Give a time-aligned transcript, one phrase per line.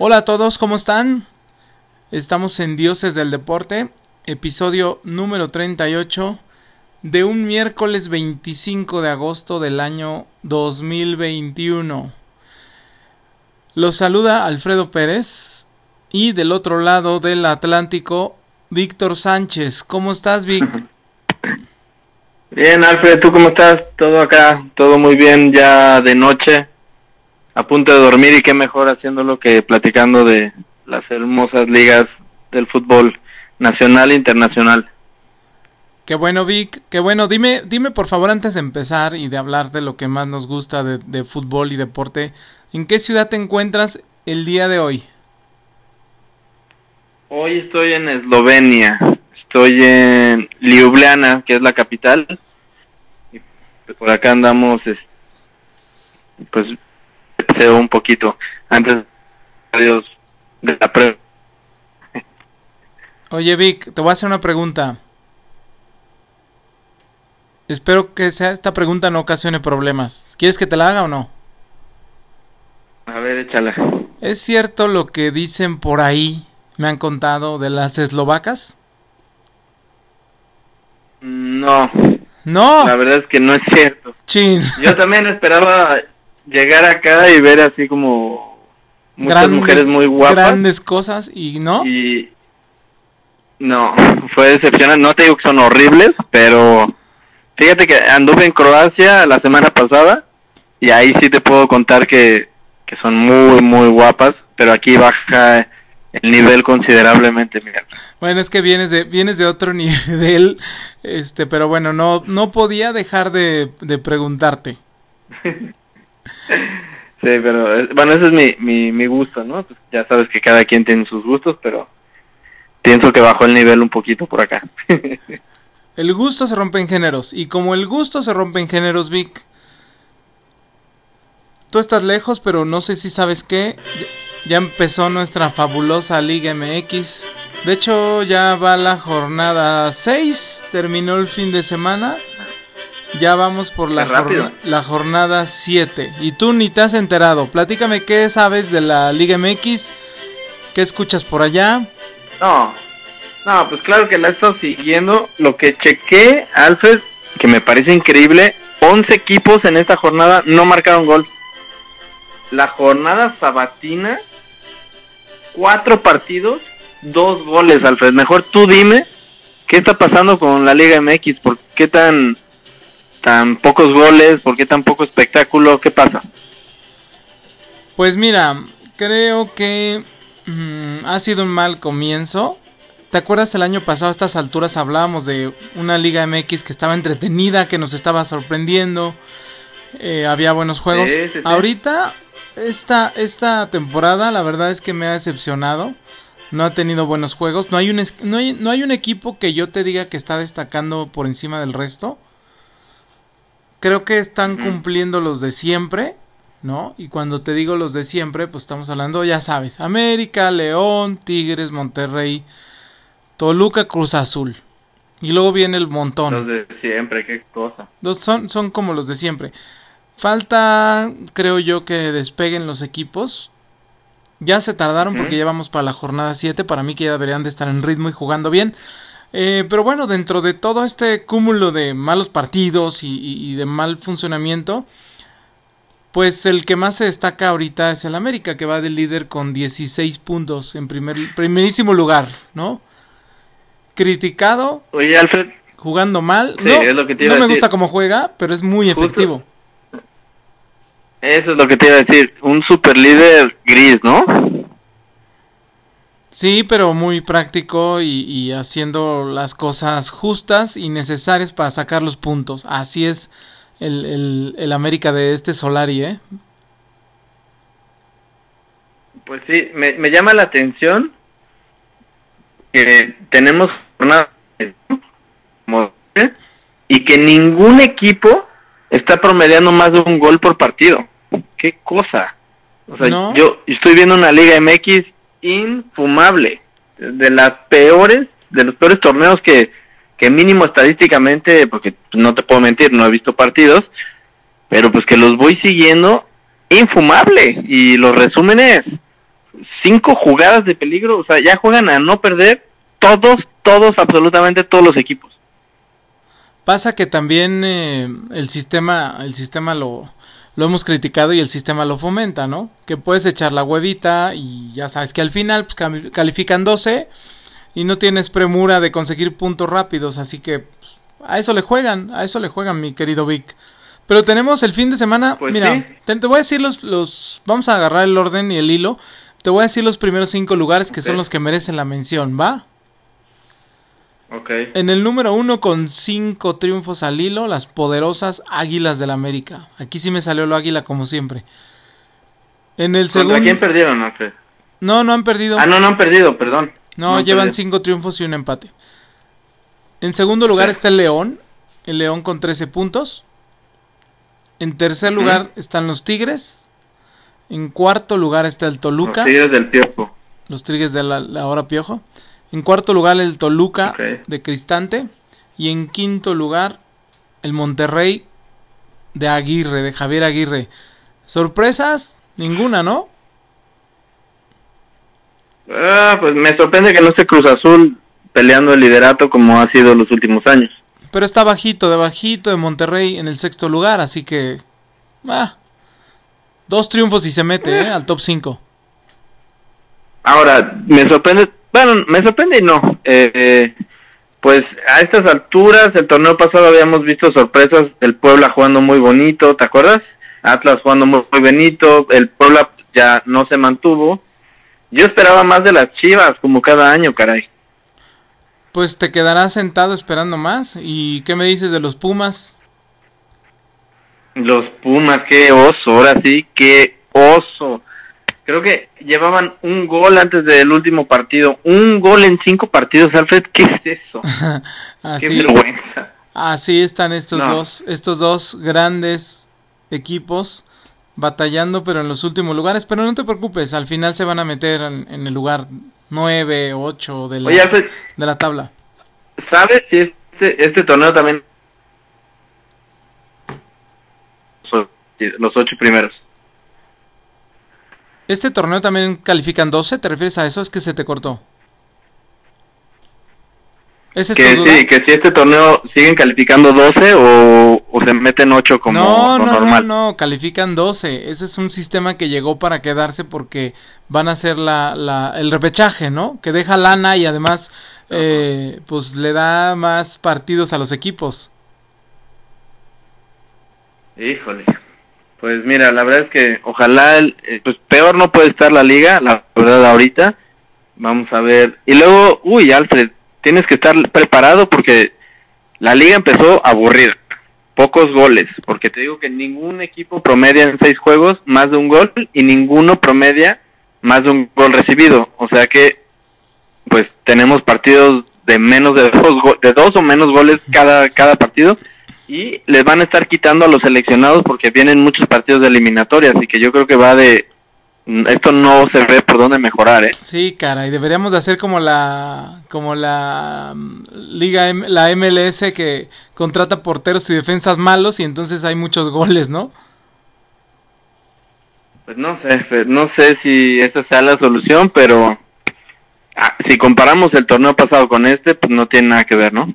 [0.00, 1.26] Hola a todos, ¿cómo están?
[2.12, 3.88] Estamos en Dioses del Deporte,
[4.26, 6.38] episodio número 38
[7.02, 12.12] de un miércoles 25 de agosto del año 2021.
[13.74, 15.66] Los saluda Alfredo Pérez
[16.12, 18.36] y del otro lado del Atlántico,
[18.70, 19.82] Víctor Sánchez.
[19.82, 20.80] ¿Cómo estás, Vic?
[22.52, 23.82] Bien, Alfred, ¿tú cómo estás?
[23.96, 26.68] Todo acá, todo muy bien, ya de noche,
[27.58, 30.52] a punto de dormir y qué mejor haciéndolo que platicando de
[30.86, 32.04] las hermosas ligas
[32.52, 33.18] del fútbol
[33.58, 34.88] nacional e internacional.
[36.06, 37.26] Qué bueno, Vic, qué bueno.
[37.26, 40.46] Dime, dime por favor antes de empezar y de hablar de lo que más nos
[40.46, 42.32] gusta de, de fútbol y deporte,
[42.72, 45.02] ¿en qué ciudad te encuentras el día de hoy?
[47.30, 49.00] Hoy estoy en Eslovenia,
[49.36, 52.38] estoy en Ljubljana, que es la capital.
[53.32, 53.40] Y
[53.94, 54.80] por acá andamos,
[56.52, 56.78] pues,
[57.66, 58.36] un poquito
[58.68, 58.96] antes
[59.72, 60.04] adiós
[60.62, 61.16] de la prueba.
[63.30, 64.96] Oye, Vic, te voy a hacer una pregunta.
[67.68, 70.26] Espero que sea esta pregunta no ocasione problemas.
[70.38, 71.28] ¿Quieres que te la haga o no?
[73.04, 73.74] A ver, échala.
[74.20, 76.46] ¿Es cierto lo que dicen por ahí,
[76.78, 78.78] me han contado, de las eslovacas?
[81.20, 81.90] No.
[82.44, 82.86] No.
[82.86, 84.14] La verdad es que no es cierto.
[84.26, 84.62] Chin.
[84.80, 85.90] Yo también esperaba
[86.50, 88.58] llegar acá y ver así como
[89.16, 90.36] muchas Grandes- mujeres muy guapas.
[90.46, 91.84] Grandes cosas y no.
[91.86, 92.30] Y
[93.58, 93.94] no,
[94.34, 95.00] fue decepcionante.
[95.00, 96.86] No te digo que son horribles, pero
[97.56, 100.24] fíjate que anduve en Croacia la semana pasada
[100.80, 102.48] y ahí sí te puedo contar que,
[102.86, 105.66] que son muy, muy guapas, pero aquí baja
[106.12, 107.58] el nivel considerablemente.
[107.64, 107.84] Mira.
[108.20, 110.58] Bueno, es que vienes de vienes de otro nivel,
[111.02, 114.78] este, pero bueno, no no podía dejar de, de preguntarte.
[117.20, 119.64] Sí, pero bueno, ese es mi, mi, mi gusto, ¿no?
[119.64, 121.88] Pues ya sabes que cada quien tiene sus gustos, pero
[122.80, 124.62] pienso que bajó el nivel un poquito por acá.
[125.98, 129.42] El gusto se rompe en géneros y como el gusto se rompe en géneros, Vic.
[131.70, 133.74] Tú estás lejos, pero no sé si sabes qué.
[134.46, 137.64] Ya empezó nuestra fabulosa Liga MX.
[137.66, 140.62] De hecho, ya va la jornada 6.
[140.70, 142.16] Terminó el fin de semana.
[143.20, 146.12] Ya vamos por la, jornada 7.
[146.20, 147.46] Y tú ni te has enterado.
[147.46, 149.92] Platícame qué sabes de la Liga MX.
[150.74, 151.86] ¿Qué escuchas por allá?
[152.40, 152.72] No,
[153.44, 155.28] no, pues claro que la he estado siguiendo.
[155.38, 157.00] Lo que chequé, Alfred,
[157.38, 161.26] que me parece increíble, 11 equipos en esta jornada no marcaron gol.
[162.50, 164.18] La jornada sabatina,
[165.54, 166.60] cuatro partidos,
[167.02, 168.12] dos goles, Alfred.
[168.12, 169.04] Mejor tú dime
[169.66, 172.36] qué está pasando con la Liga MX, por qué tan,
[173.28, 176.22] tan pocos goles, por qué tan poco espectáculo, qué pasa.
[177.94, 178.56] Pues mira,
[178.96, 180.02] creo que
[180.46, 182.56] mm, ha sido un mal comienzo.
[183.10, 186.94] ¿Te acuerdas el año pasado a estas alturas hablábamos de una Liga MX que estaba
[186.94, 189.12] entretenida, que nos estaba sorprendiendo?
[190.00, 191.10] eh, había buenos juegos.
[191.10, 191.40] Sí, sí, sí.
[191.44, 192.14] Ahorita,
[192.56, 195.92] esta, esta temporada, la verdad es que me ha decepcionado.
[196.50, 197.72] No ha tenido buenos juegos.
[197.72, 200.38] No hay, un, no, hay, no hay un equipo que yo te diga que está
[200.38, 202.18] destacando por encima del resto.
[203.80, 206.16] Creo que están cumpliendo los de siempre,
[206.62, 206.94] ¿no?
[206.98, 211.70] Y cuando te digo los de siempre, pues estamos hablando, ya sabes, América, León, Tigres,
[211.70, 212.42] Monterrey,
[213.36, 214.56] Toluca, Cruz Azul.
[215.20, 216.34] Y luego viene el montón.
[216.34, 217.88] Los de siempre, qué cosa.
[218.02, 219.52] Los son, son como los de siempre.
[220.16, 223.50] Falta, creo yo, que despeguen los equipos.
[224.40, 225.38] Ya se tardaron porque Ujú.
[225.40, 226.64] ya vamos para la jornada 7.
[226.64, 228.74] Para mí que ya deberían de estar en ritmo y jugando bien.
[229.32, 233.66] Eh, pero bueno, dentro de todo este cúmulo de malos partidos y, y- y de
[233.66, 234.86] mal funcionamiento,
[236.12, 239.52] pues el que más se destaca ahorita es el América, que va de líder con
[239.52, 242.80] 16 puntos en primer, primerísimo lugar, ¿no?
[243.94, 246.54] Criticado, Oye, Alfred, jugando mal.
[246.58, 247.56] Sí, no es lo que te no a me decir.
[247.56, 249.02] gusta cómo juega, pero es muy Justo.
[249.04, 249.42] efectivo.
[251.20, 254.22] Eso es lo que te iba a decir, un super líder gris, ¿no?
[256.38, 262.16] Sí, pero muy práctico y, y haciendo las cosas justas y necesarias para sacar los
[262.16, 262.64] puntos.
[262.68, 263.28] Así es
[263.80, 266.20] el, el, el América de este Solari, ¿eh?
[269.26, 271.10] Pues sí, me, me llama la atención
[272.72, 273.68] que tenemos
[273.98, 275.92] como-
[276.86, 278.46] y que ningún equipo
[278.90, 281.04] está promediando más de un gol por partido.
[281.56, 282.36] ¿Qué cosa?
[282.86, 283.34] O sea, ¿No?
[283.34, 286.60] yo estoy viendo una Liga MX infumable,
[286.98, 289.70] de las peores, de los peores torneos que,
[290.16, 293.80] que mínimo estadísticamente, porque no te puedo mentir, no he visto partidos,
[294.68, 296.26] pero pues que los voy siguiendo
[296.68, 298.80] infumable y los resúmenes
[299.82, 302.66] cinco jugadas de peligro, o sea, ya juegan a no perder
[302.98, 305.32] todos, todos, absolutamente todos los equipos.
[306.64, 310.12] Pasa que también eh, el sistema, el sistema lo,
[310.58, 312.68] lo hemos criticado y el sistema lo fomenta, ¿no?
[312.84, 317.08] Que puedes echar la huevita y ya sabes que al final pues, califican 12
[317.76, 322.10] y no tienes premura de conseguir puntos rápidos, así que pues, a eso le juegan,
[322.10, 323.54] a eso le juegan, mi querido Vic.
[324.08, 325.94] Pero tenemos el fin de semana, Pues mira, sí.
[326.04, 328.98] te, te voy a decir los, los, vamos a agarrar el orden y el hilo,
[329.42, 332.36] te voy a decir los primeros cinco lugares que son los que merecen la mención,
[332.36, 332.66] ¿va?
[334.30, 334.50] Ok.
[334.74, 339.68] En el número uno con cinco triunfos al hilo, las poderosas Águilas del América.
[339.78, 341.44] Aquí sí me salió lo águila como siempre.
[342.76, 343.42] En el ¿Contra segundo...
[343.42, 344.32] quién perdieron, Alfred?
[344.80, 345.58] No, no han perdido.
[345.58, 346.72] Ah, no, no han perdido, perdón.
[346.96, 347.52] No, llevan perdido.
[347.52, 348.70] cinco triunfos y un empate.
[350.00, 351.40] En segundo lugar está el León.
[351.84, 353.24] El León con 13 puntos.
[354.58, 356.68] En tercer lugar están los Tigres.
[357.48, 359.24] En cuarto lugar está el Toluca.
[359.24, 360.14] Los Tigres del Piojo.
[360.48, 362.02] Los Tigres de la, la hora Piojo.
[362.52, 363.94] En cuarto lugar el Toluca
[364.26, 365.06] de Cristante.
[365.56, 366.78] Y en quinto lugar
[367.42, 368.24] el Monterrey
[369.14, 370.68] de Aguirre, de Javier Aguirre.
[371.26, 372.18] ¿Sorpresas?
[372.36, 373.08] Ninguna, ¿no?
[375.70, 377.98] Ah, pues me sorprende que no esté Cruz Azul
[378.32, 380.70] peleando el liderato como ha sido los últimos años.
[381.10, 384.58] Pero está bajito, de bajito de Monterrey en el sexto lugar, así que...
[385.26, 385.56] Ah,
[386.68, 387.88] dos triunfos y se mete ¿eh?
[387.88, 388.60] al top 5.
[390.22, 391.50] Ahora, me sorprende,
[391.84, 393.00] bueno, me sorprende y no.
[393.04, 393.74] Eh, eh,
[394.40, 399.56] pues a estas alturas, el torneo pasado habíamos visto sorpresas, el Puebla jugando muy bonito,
[399.56, 400.00] ¿te acuerdas?
[400.42, 404.22] Atlas jugando muy, muy bonito, el Puebla ya no se mantuvo.
[404.90, 407.48] Yo esperaba más de las Chivas, como cada año, caray.
[408.72, 410.78] Pues te quedarás sentado esperando más.
[410.80, 412.54] ¿Y qué me dices de los Pumas?
[414.34, 417.82] Los Pumas, qué oso, ahora sí, qué oso.
[418.48, 421.58] Creo que llevaban un gol antes del último partido.
[421.64, 424.22] Un gol en cinco partidos, Alfred, ¿qué es eso?
[425.02, 426.14] Qué así, vergüenza.
[426.32, 427.56] así están estos No.
[427.56, 429.46] dos, estos dos grandes
[429.90, 430.64] equipos
[431.14, 432.86] batallando, pero en los últimos lugares.
[432.86, 435.66] Pero no te preocupes, al final se van a meter en, en el lugar
[436.08, 437.84] 9, 8 de la, Oye, Alfred,
[438.16, 438.70] de la tabla.
[439.50, 441.42] ¿sabes si este, este torneo también...
[445.38, 446.12] Los ocho primeros.
[448.28, 449.98] ¿Este torneo también califican 12?
[449.98, 450.60] ¿Te refieres a eso?
[450.60, 451.40] Es que se te cortó.
[454.14, 458.52] ¿Esa es Que sí, que si este torneo siguen calificando 12 o, o se meten
[458.52, 459.86] 8 como no, no, normal.
[459.86, 461.30] no, no, califican 12.
[461.30, 463.74] Ese es un sistema que llegó para quedarse porque
[464.08, 466.38] van a hacer la, la, el repechaje, ¿no?
[466.42, 467.70] Que deja lana y además
[468.10, 471.50] eh, pues le da más partidos a los equipos.
[474.16, 474.64] Híjole.
[475.40, 478.82] Pues mira, la verdad es que ojalá, el- eh, pues peor no puede estar la
[478.82, 480.36] liga, la verdad ahorita.
[480.96, 481.78] Vamos a ver.
[481.86, 485.12] Y luego, uy, Alfred, tienes que estar preparado porque
[485.78, 487.16] la liga empezó a aburrir.
[487.76, 491.86] Pocos goles, porque te digo que ningún equipo promedia en seis juegos más de un
[491.86, 493.60] gol y ninguno promedia
[494.02, 495.28] más de un gol recibido.
[495.36, 495.90] O sea que,
[496.90, 501.78] pues tenemos partidos de menos de dos, de dos o menos goles cada, cada partido
[502.28, 506.34] y les van a estar quitando a los seleccionados porque vienen muchos partidos de eliminatorias
[506.40, 507.46] y que yo creo que va de
[508.06, 511.56] mm, esto no se ve por dónde mejorar eh Sí, cara, y deberíamos de hacer
[511.56, 518.24] como la como la mm, liga la MLS que contrata porteros y defensas malos y
[518.24, 519.72] entonces hay muchos goles, ¿no?
[522.08, 525.38] pues no sé no sé si esa sea la solución pero
[526.36, 529.74] ah, si comparamos el torneo pasado con este pues no tiene nada que ver no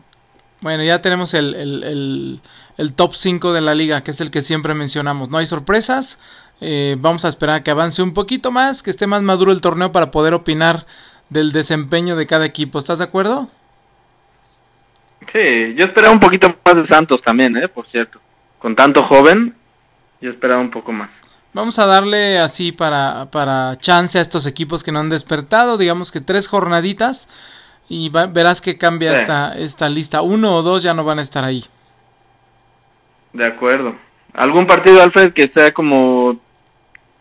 [0.64, 2.40] Bueno, ya tenemos el, el, el,
[2.78, 5.30] el top 5 de la liga, que es el que siempre mencionamos.
[5.30, 6.20] No hay sorpresas.
[6.62, 9.60] eh, vamos a esperar a que avance un poquito más, que esté más maduro el
[9.62, 10.86] torneo para poder opinar
[11.30, 12.80] del desempeño de cada equipo.
[12.80, 13.50] ¿Estás de acuerdo?
[15.32, 18.20] sí yo esperaba un poquito más de Santos también eh por cierto
[18.60, 19.56] con tanto joven
[20.22, 21.10] yo esperaba un poco más
[21.56, 26.12] Vamos a darle así para, para chance a estos equipos que no han despertado, digamos
[26.12, 27.30] que tres jornaditas
[27.90, 29.22] y va- verás que cambia Sí.
[29.22, 30.22] esta, esta lista.
[30.22, 31.64] Uno o dos ya no van a estar ahí.
[33.34, 33.96] De acuerdo.
[34.34, 36.38] ¿Algún partido, Alfred, que sea como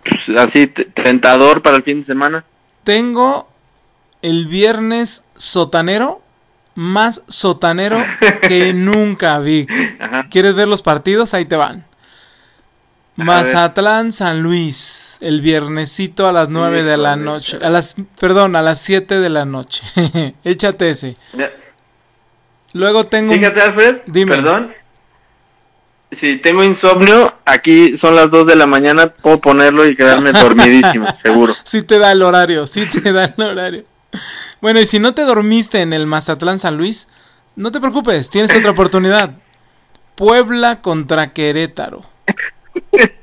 [0.05, 2.45] pues, así tentador para el fin de semana?
[2.85, 3.49] Tengo
[4.23, 6.21] el viernes sotanero,
[6.75, 8.03] más sotanero
[8.43, 9.71] que nunca, Vic.
[10.01, 10.27] Ajá.
[10.31, 11.35] ¿Quieres ver los partidos?
[11.35, 11.85] Ahí te van.
[13.17, 17.59] Mazatlán, San Luis, el viernesito a las 9 de la noche.
[17.63, 19.83] A las, perdón, a las 7 de la noche.
[20.45, 21.17] Échate ese.
[22.75, 24.35] Luego tengo un- Fíjate, Alfred, Dime.
[24.35, 24.73] perdón.
[26.21, 31.07] si tengo insomnio, aquí son las 2 de la mañana, puedo ponerlo y quedarme dormidísimo,
[31.23, 31.55] seguro.
[31.65, 33.85] Sí te da el horario, sí te da el horario.
[34.61, 37.09] Bueno, y si no te dormiste en el Mazatlán San Luis,
[37.57, 39.33] no te preocupes, tienes otra oportunidad.
[40.15, 42.03] Puebla contra Querétaro.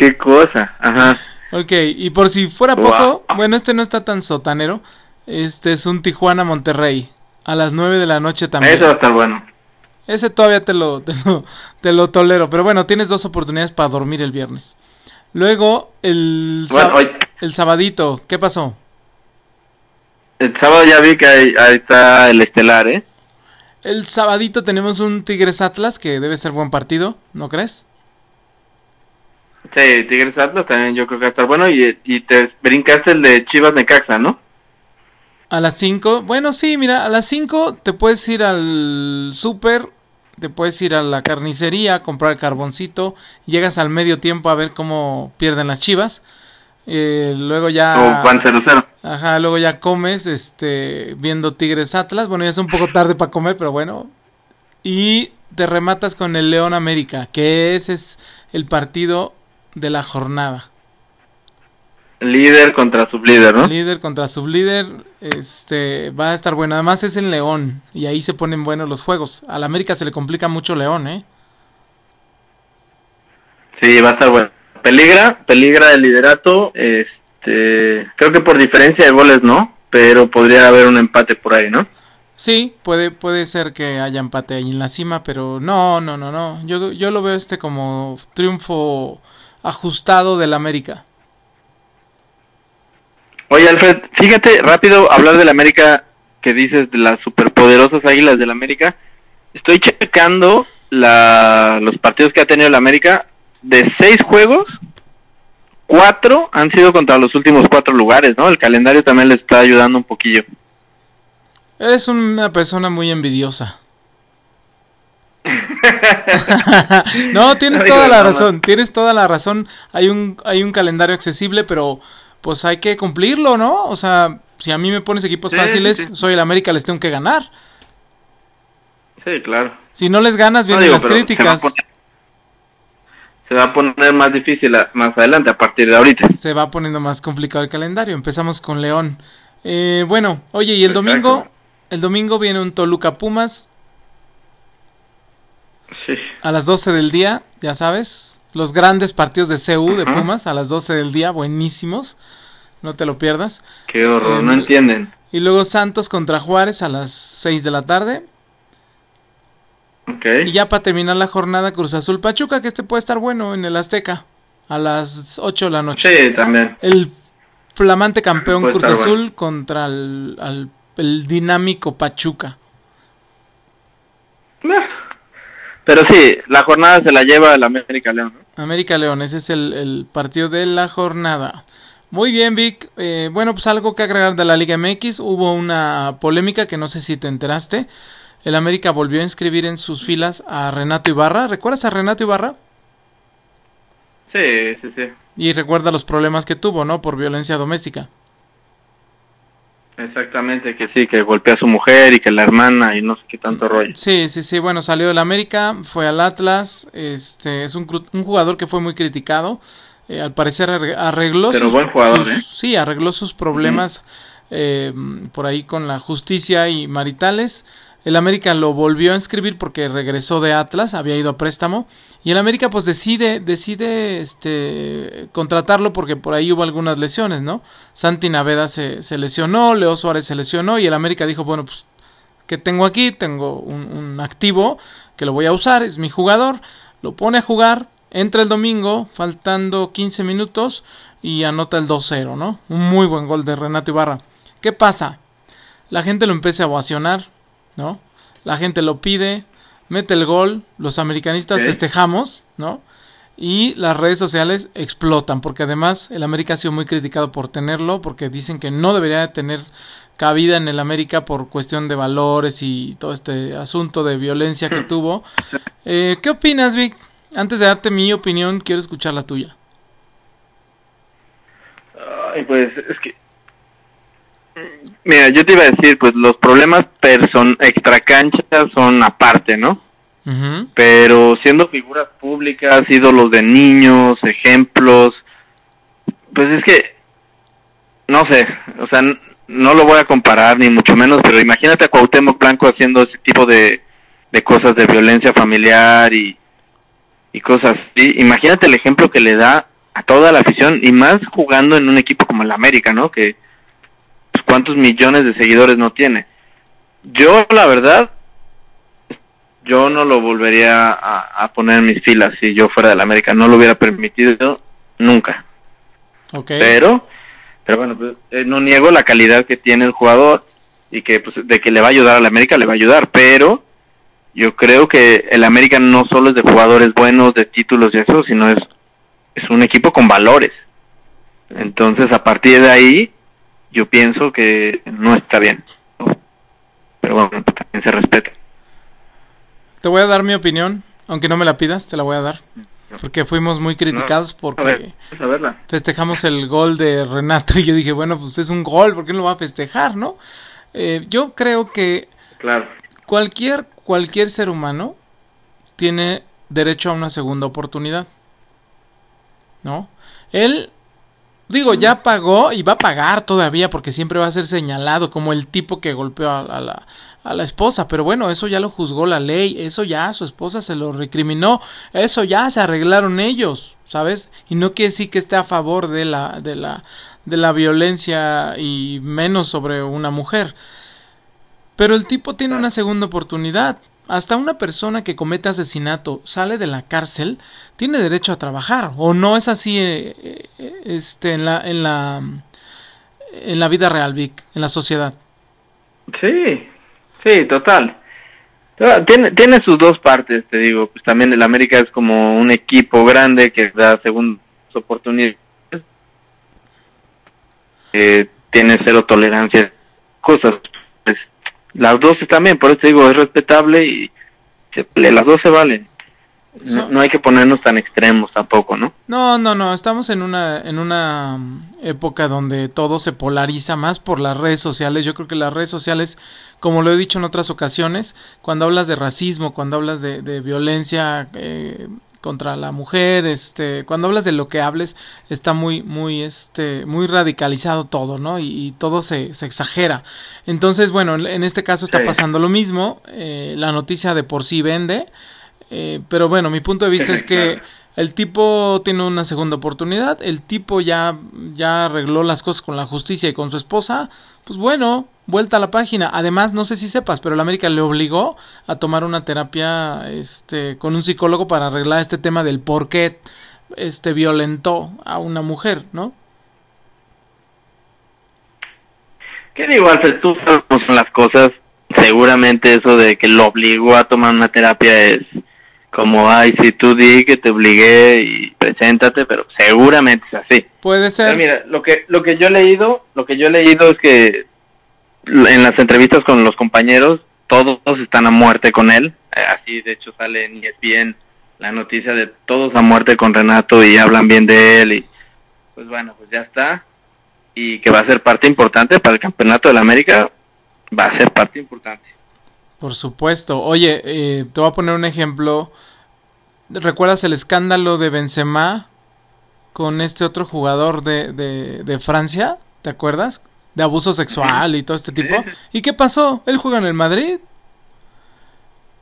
[0.00, 1.18] Qué cosa, ajá.
[1.52, 4.80] Ok, y por si fuera poco, bueno, este no está tan sotanero.
[5.26, 7.10] Este es un Tijuana Monterrey.
[7.44, 8.74] A las 9 de la noche también.
[8.78, 9.44] Eso va a estar bueno.
[10.06, 11.44] Ese todavía te lo, te lo,
[11.82, 12.48] te lo tolero.
[12.48, 14.78] Pero bueno, tienes dos oportunidades para dormir el viernes.
[15.34, 17.10] Luego, el, Bueno, hoy-
[17.42, 18.22] el sabadito.
[18.26, 18.74] ¿Qué pasó?
[20.38, 23.04] El sábado ya vi que ahí, ahí está el estelar, ¿eh?
[23.82, 27.86] El sabadito tenemos un Tigres Atlas que debe ser buen partido, ¿no crees?
[29.62, 33.12] Sí, Tigres Atlas también yo creo que va a estar bueno y, y te brincaste
[33.12, 34.38] el de Chivas Necaxa, ¿no?
[35.50, 39.88] A las 5, bueno, sí, mira, a las 5 te puedes ir al súper,
[40.38, 44.70] te puedes ir a la carnicería a comprar carboncito, llegas al medio tiempo a ver
[44.70, 46.22] cómo pierden las chivas,
[46.86, 47.96] eh, luego ya...
[47.98, 48.86] O Juan 0-0.
[49.02, 53.32] Ajá, luego ya comes, este, viendo Tigres Atlas, bueno, ya es un poco tarde para
[53.32, 54.08] comer, pero bueno,
[54.84, 58.18] y te rematas con el León América, que ese es
[58.52, 59.34] el partido
[59.74, 60.70] de la jornada.
[62.20, 63.66] Líder contra sublíder, ¿no?
[63.66, 64.86] Líder contra sublíder,
[65.22, 66.74] este, va a estar bueno.
[66.74, 69.42] Además es en León y ahí se ponen buenos los juegos.
[69.48, 71.24] Al América se le complica mucho León, ¿eh?
[73.80, 74.50] Sí, va a estar bueno.
[74.82, 80.88] Peligra, peligra el liderato, este, creo que por diferencia de goles no, pero podría haber
[80.88, 81.86] un empate por ahí, ¿no?
[82.36, 86.32] Sí, puede, puede ser que haya empate ahí en la cima, pero no, no, no,
[86.32, 86.60] no.
[86.66, 89.20] Yo, yo lo veo este como triunfo
[89.62, 91.04] ajustado del América.
[93.48, 96.04] Oye, Alfred, fíjate, rápido, hablar del América
[96.40, 98.96] que dices de las superpoderosas águilas del América.
[99.52, 103.26] Estoy checando la, los partidos que ha tenido el América.
[103.62, 104.66] De seis juegos,
[105.86, 108.48] cuatro han sido contra los últimos cuatro lugares, ¿no?
[108.48, 110.44] El calendario también le está ayudando un poquillo.
[111.78, 113.80] Eres una persona muy envidiosa.
[117.32, 118.22] no, tienes No, toda la mamá.
[118.30, 119.68] razón, tienes toda la razón.
[119.92, 122.00] Hay un, hay un calendario accesible, pero
[122.40, 123.84] pues hay que cumplirlo, ¿no?
[123.84, 126.84] O sea, si a mí me pones equipos Sí, fáciles, sí, soy el América, les
[126.84, 127.42] tengo que ganar.
[129.24, 129.74] Sí, claro.
[129.92, 131.60] Si no les ganas, No, vienen digo, las críticas.
[131.60, 131.86] Se va, a poner,
[133.48, 136.28] se va a poner más difícil a- más adelante, a partir de ahorita.
[136.38, 138.14] Se va poniendo más complicado el calendario.
[138.14, 139.18] Empezamos con León.
[139.64, 141.46] Eh, bueno, oye, y el domingo,
[141.90, 143.68] el domingo viene un Toluca Pumas
[146.06, 146.14] Sí.
[146.42, 150.04] a las 12 del día, ya sabes, los grandes partidos de CU de.
[150.04, 152.16] Pumas a las 12 del día, buenísimos,
[152.82, 153.62] no te lo pierdas.
[153.92, 155.12] Qué horror, Eh, no entienden.
[155.32, 158.24] Y luego Santos contra Juárez a las 6 de la tarde.
[160.44, 163.64] Y ya para terminar la jornada Cruz Azul Pachuca, que este puede estar bueno en
[163.64, 164.24] el Azteca,
[164.68, 166.08] a las 8 de la noche.
[166.24, 166.76] Sí, también.
[166.82, 167.10] El
[167.76, 169.34] flamante campeón Puede Cruz Azul bueno.
[169.36, 172.58] contra el, al- el dinámico Pachuca.
[175.84, 178.34] Pero sí, la jornada se la lleva el América León.
[178.56, 178.62] ¿no?
[178.62, 181.64] América León, ese es el, el partido de la jornada.
[182.10, 182.90] Muy bien, Vic.
[182.96, 185.20] Eh, bueno, pues algo que agregar de la Liga MX.
[185.20, 187.86] Hubo una polémica que no sé si te enteraste.
[188.44, 191.46] El América volvió a inscribir en sus filas a Renato Ibarra.
[191.46, 192.54] ¿Recuerdas a Renato Ibarra?
[194.32, 195.02] Sí, sí, sí.
[195.36, 197.00] Y recuerda los problemas que tuvo, ¿no?
[197.00, 198.08] Por violencia doméstica.
[200.04, 203.22] Exactamente, que sí, que golpea a su mujer y que la hermana y no sé
[203.28, 203.92] qué tanto rollo.
[203.94, 204.58] Sí, sí, sí.
[204.58, 206.88] Bueno, salió del América, fue al Atlas.
[206.92, 209.60] Este es un, un jugador que fue muy criticado.
[210.08, 212.40] Eh, al parecer arre- arregló Pero sus, buen jugador, sus- ¿eh?
[212.42, 214.02] sí, arregló sus problemas
[214.50, 214.92] eh,
[215.32, 217.64] por ahí con la justicia y maritales.
[218.04, 221.86] El América lo volvió a inscribir porque regresó de Atlas, había ido a préstamo.
[222.24, 227.62] Y el América pues decide, decide este contratarlo porque por ahí hubo algunas lesiones, ¿no?
[227.92, 231.84] Santi Naveda se, lesionó, Leo Suárez se lesionó y el América dijo, bueno, pues
[232.46, 234.78] que tengo aquí, tengo un, un activo
[235.16, 236.60] que lo voy a usar, es mi jugador,
[237.02, 240.84] lo pone a jugar, entra el domingo, faltando 15 minutos
[241.22, 242.58] y anota el 2-0, ¿no?
[242.68, 244.18] Un muy buen gol de Renato Ibarra.
[244.60, 245.18] ¿Qué pasa?
[245.90, 247.26] La gente lo empieza a ovacionar,
[247.76, 248.00] ¿no?
[248.44, 249.44] La gente lo pide,
[249.88, 252.80] mete el gol, los americanistas festejamos, ¿no?
[253.36, 258.02] Y las redes sociales explotan, porque además el América ha sido muy criticado por tenerlo,
[258.02, 259.60] porque dicen que no debería de tener
[260.20, 264.82] cabida en el América por cuestión de valores y todo este asunto de violencia que
[264.82, 265.24] tuvo.
[265.86, 266.94] Eh, ¿Qué opinas, Vic?
[267.34, 269.56] Antes de darte mi opinión, quiero escuchar la tuya.
[272.34, 273.16] Ay, pues es que.
[275.04, 279.80] Mira, yo te iba a decir, pues los problemas person extracancha son aparte, ¿no?
[280.74, 285.10] pero siendo figuras públicas, ídolos de niños, ejemplos,
[286.34, 286.94] pues es que,
[288.06, 288.46] no sé,
[288.78, 289.00] o sea,
[289.48, 293.18] no lo voy a comparar ni mucho menos, pero imagínate a Cuauhtémoc Blanco haciendo ese
[293.18, 293.80] tipo de,
[294.30, 296.36] de cosas de violencia familiar y,
[297.32, 298.08] y cosas así.
[298.18, 301.98] Imagínate el ejemplo que le da a toda la afición y más jugando en un
[301.98, 303.10] equipo como el América, ¿no?
[303.10, 303.34] Que
[304.50, 306.26] cuántos millones de seguidores no tiene.
[307.04, 308.10] Yo, la verdad,
[309.64, 313.32] yo no lo volvería a, poner en mis filas si yo fuera del América.
[313.32, 314.60] No lo hubiera permitido
[314.98, 315.44] nunca.
[316.46, 317.06] Pero,
[317.64, 320.44] pero bueno, pues, eh, no niego la calidad que tiene el jugador
[320.90, 323.08] y que pues, de que le va a ayudar al América, le va a ayudar.
[323.10, 323.62] Pero
[324.34, 328.24] yo creo que el América no solo es de jugadores buenos, de títulos y eso,
[328.24, 328.58] sino es,
[329.34, 330.52] es un equipo con valores.
[331.50, 333.12] Entonces, a partir de ahí,
[333.72, 335.62] yo pienso que no está bien.
[337.00, 338.30] Pero bueno, también se respeta.
[339.80, 342.20] Te voy a dar mi opinión, aunque no me la pidas, te la voy a
[342.20, 342.40] dar.
[343.00, 344.92] Porque fuimos muy criticados porque
[345.68, 349.12] festejamos el gol de Renato y yo dije, bueno, pues es un gol, ¿por qué
[349.12, 350.18] no lo va a festejar, no?
[350.74, 352.08] Eh, yo creo que
[352.38, 352.68] claro.
[353.06, 354.96] cualquier, cualquier ser humano
[355.76, 358.08] tiene derecho a una segunda oportunidad,
[359.62, 359.88] ¿no?
[360.32, 360.70] Él
[361.50, 365.32] Digo, ya pagó y va a pagar todavía porque siempre va a ser señalado como
[365.32, 366.86] el tipo que golpeó a, la,
[367.24, 367.88] a la esposa.
[367.88, 371.60] Pero bueno, eso ya lo juzgó la ley, eso ya su esposa se lo recriminó,
[371.92, 374.30] eso ya se arreglaron ellos, ¿sabes?
[374.48, 376.84] Y no quiere decir que esté a favor de la, de la,
[377.24, 380.54] de la violencia y menos sobre una mujer.
[381.74, 383.78] Pero el tipo tiene una segunda oportunidad.
[384.10, 387.38] Hasta una persona que comete asesinato sale de la cárcel
[387.76, 390.14] tiene derecho a trabajar o no es así eh,
[390.58, 392.20] eh, este en la en la
[393.32, 395.14] en la vida real Vic en la sociedad.
[396.20, 396.68] Sí
[397.24, 397.98] sí total.
[399.06, 403.04] Tiene tiene sus dos partes te digo pues también el América es como un equipo
[403.04, 404.40] grande que da segundas
[404.74, 405.38] oportunidades.
[407.92, 409.72] Eh, tiene cero tolerancia
[410.20, 410.54] cosas
[411.04, 411.16] pues,
[411.74, 414.10] las dos también, por eso digo, es respetable y
[414.94, 415.86] las dos se valen.
[416.64, 418.92] No, hay que ponernos tan extremos tampoco, ¿no?
[419.06, 424.00] No, no, no, estamos en una, en una mm, época donde todo se polariza más
[424.00, 425.04] por las redes sociales.
[425.04, 426.18] Yo creo que las redes sociales,
[426.58, 430.40] como lo he dicho en otras ocasiones, cuando hablas de racismo, cuando hablas de, de
[430.40, 431.86] violencia eh,
[432.20, 434.96] contra la mujer, este, cuando hablas de lo que hables,
[435.28, 438.38] está muy, muy, este, muy radicalizado todo, ¿no?
[438.38, 440.04] Y, todo se, se, exagera.
[440.46, 444.62] Entonces, bueno, en este caso está pasando lo mismo, eh, la noticia de por sí
[444.62, 445.06] vende,
[445.70, 447.60] eh, pero bueno, mi punto de vista es que
[447.96, 451.18] el tipo tiene una segunda oportunidad, el tipo ya,
[451.52, 454.10] ya arregló las cosas con la justicia y con su esposa,
[454.44, 456.10] pues bueno, vuelta a la página.
[456.12, 460.76] Además, no sé si sepas, pero el América le obligó a tomar una terapia este,
[460.78, 463.18] con un psicólogo para arreglar este tema del por qué
[463.76, 466.12] este, violentó a una mujer, ¿no?
[469.54, 470.20] ¿Qué digo, Alfred?
[470.20, 471.50] Tú sabes cómo son las cosas.
[471.96, 475.26] Seguramente eso de que lo obligó a tomar una terapia es
[475.90, 480.66] como, ay, si tú di que te obligué y preséntate, pero seguramente es así.
[480.80, 481.36] Puede ser.
[481.36, 484.46] mira, lo que, lo que yo he leído, lo que yo he leído es que
[485.30, 489.14] en las entrevistas con los compañeros, todos están a muerte con él.
[489.34, 491.16] Eh, así, de hecho, sale en ESPN
[491.58, 494.92] la noticia de todos a muerte con Renato y hablan bien de él.
[494.92, 495.04] Y
[495.74, 496.84] pues bueno, pues ya está.
[497.54, 500.30] Y que va a ser parte importante para el campeonato de la América,
[500.98, 502.08] va a ser parte importante.
[502.78, 503.60] Por supuesto.
[503.62, 505.70] Oye, eh, te voy a poner un ejemplo.
[506.70, 508.86] ¿Recuerdas el escándalo de Benzema
[509.72, 512.56] con este otro jugador de, de, de Francia?
[512.82, 513.42] ¿Te acuerdas?
[513.74, 515.44] De abuso sexual y todo este tipo.
[515.72, 516.42] ¿Y qué pasó?
[516.46, 517.38] Él juega en el Madrid.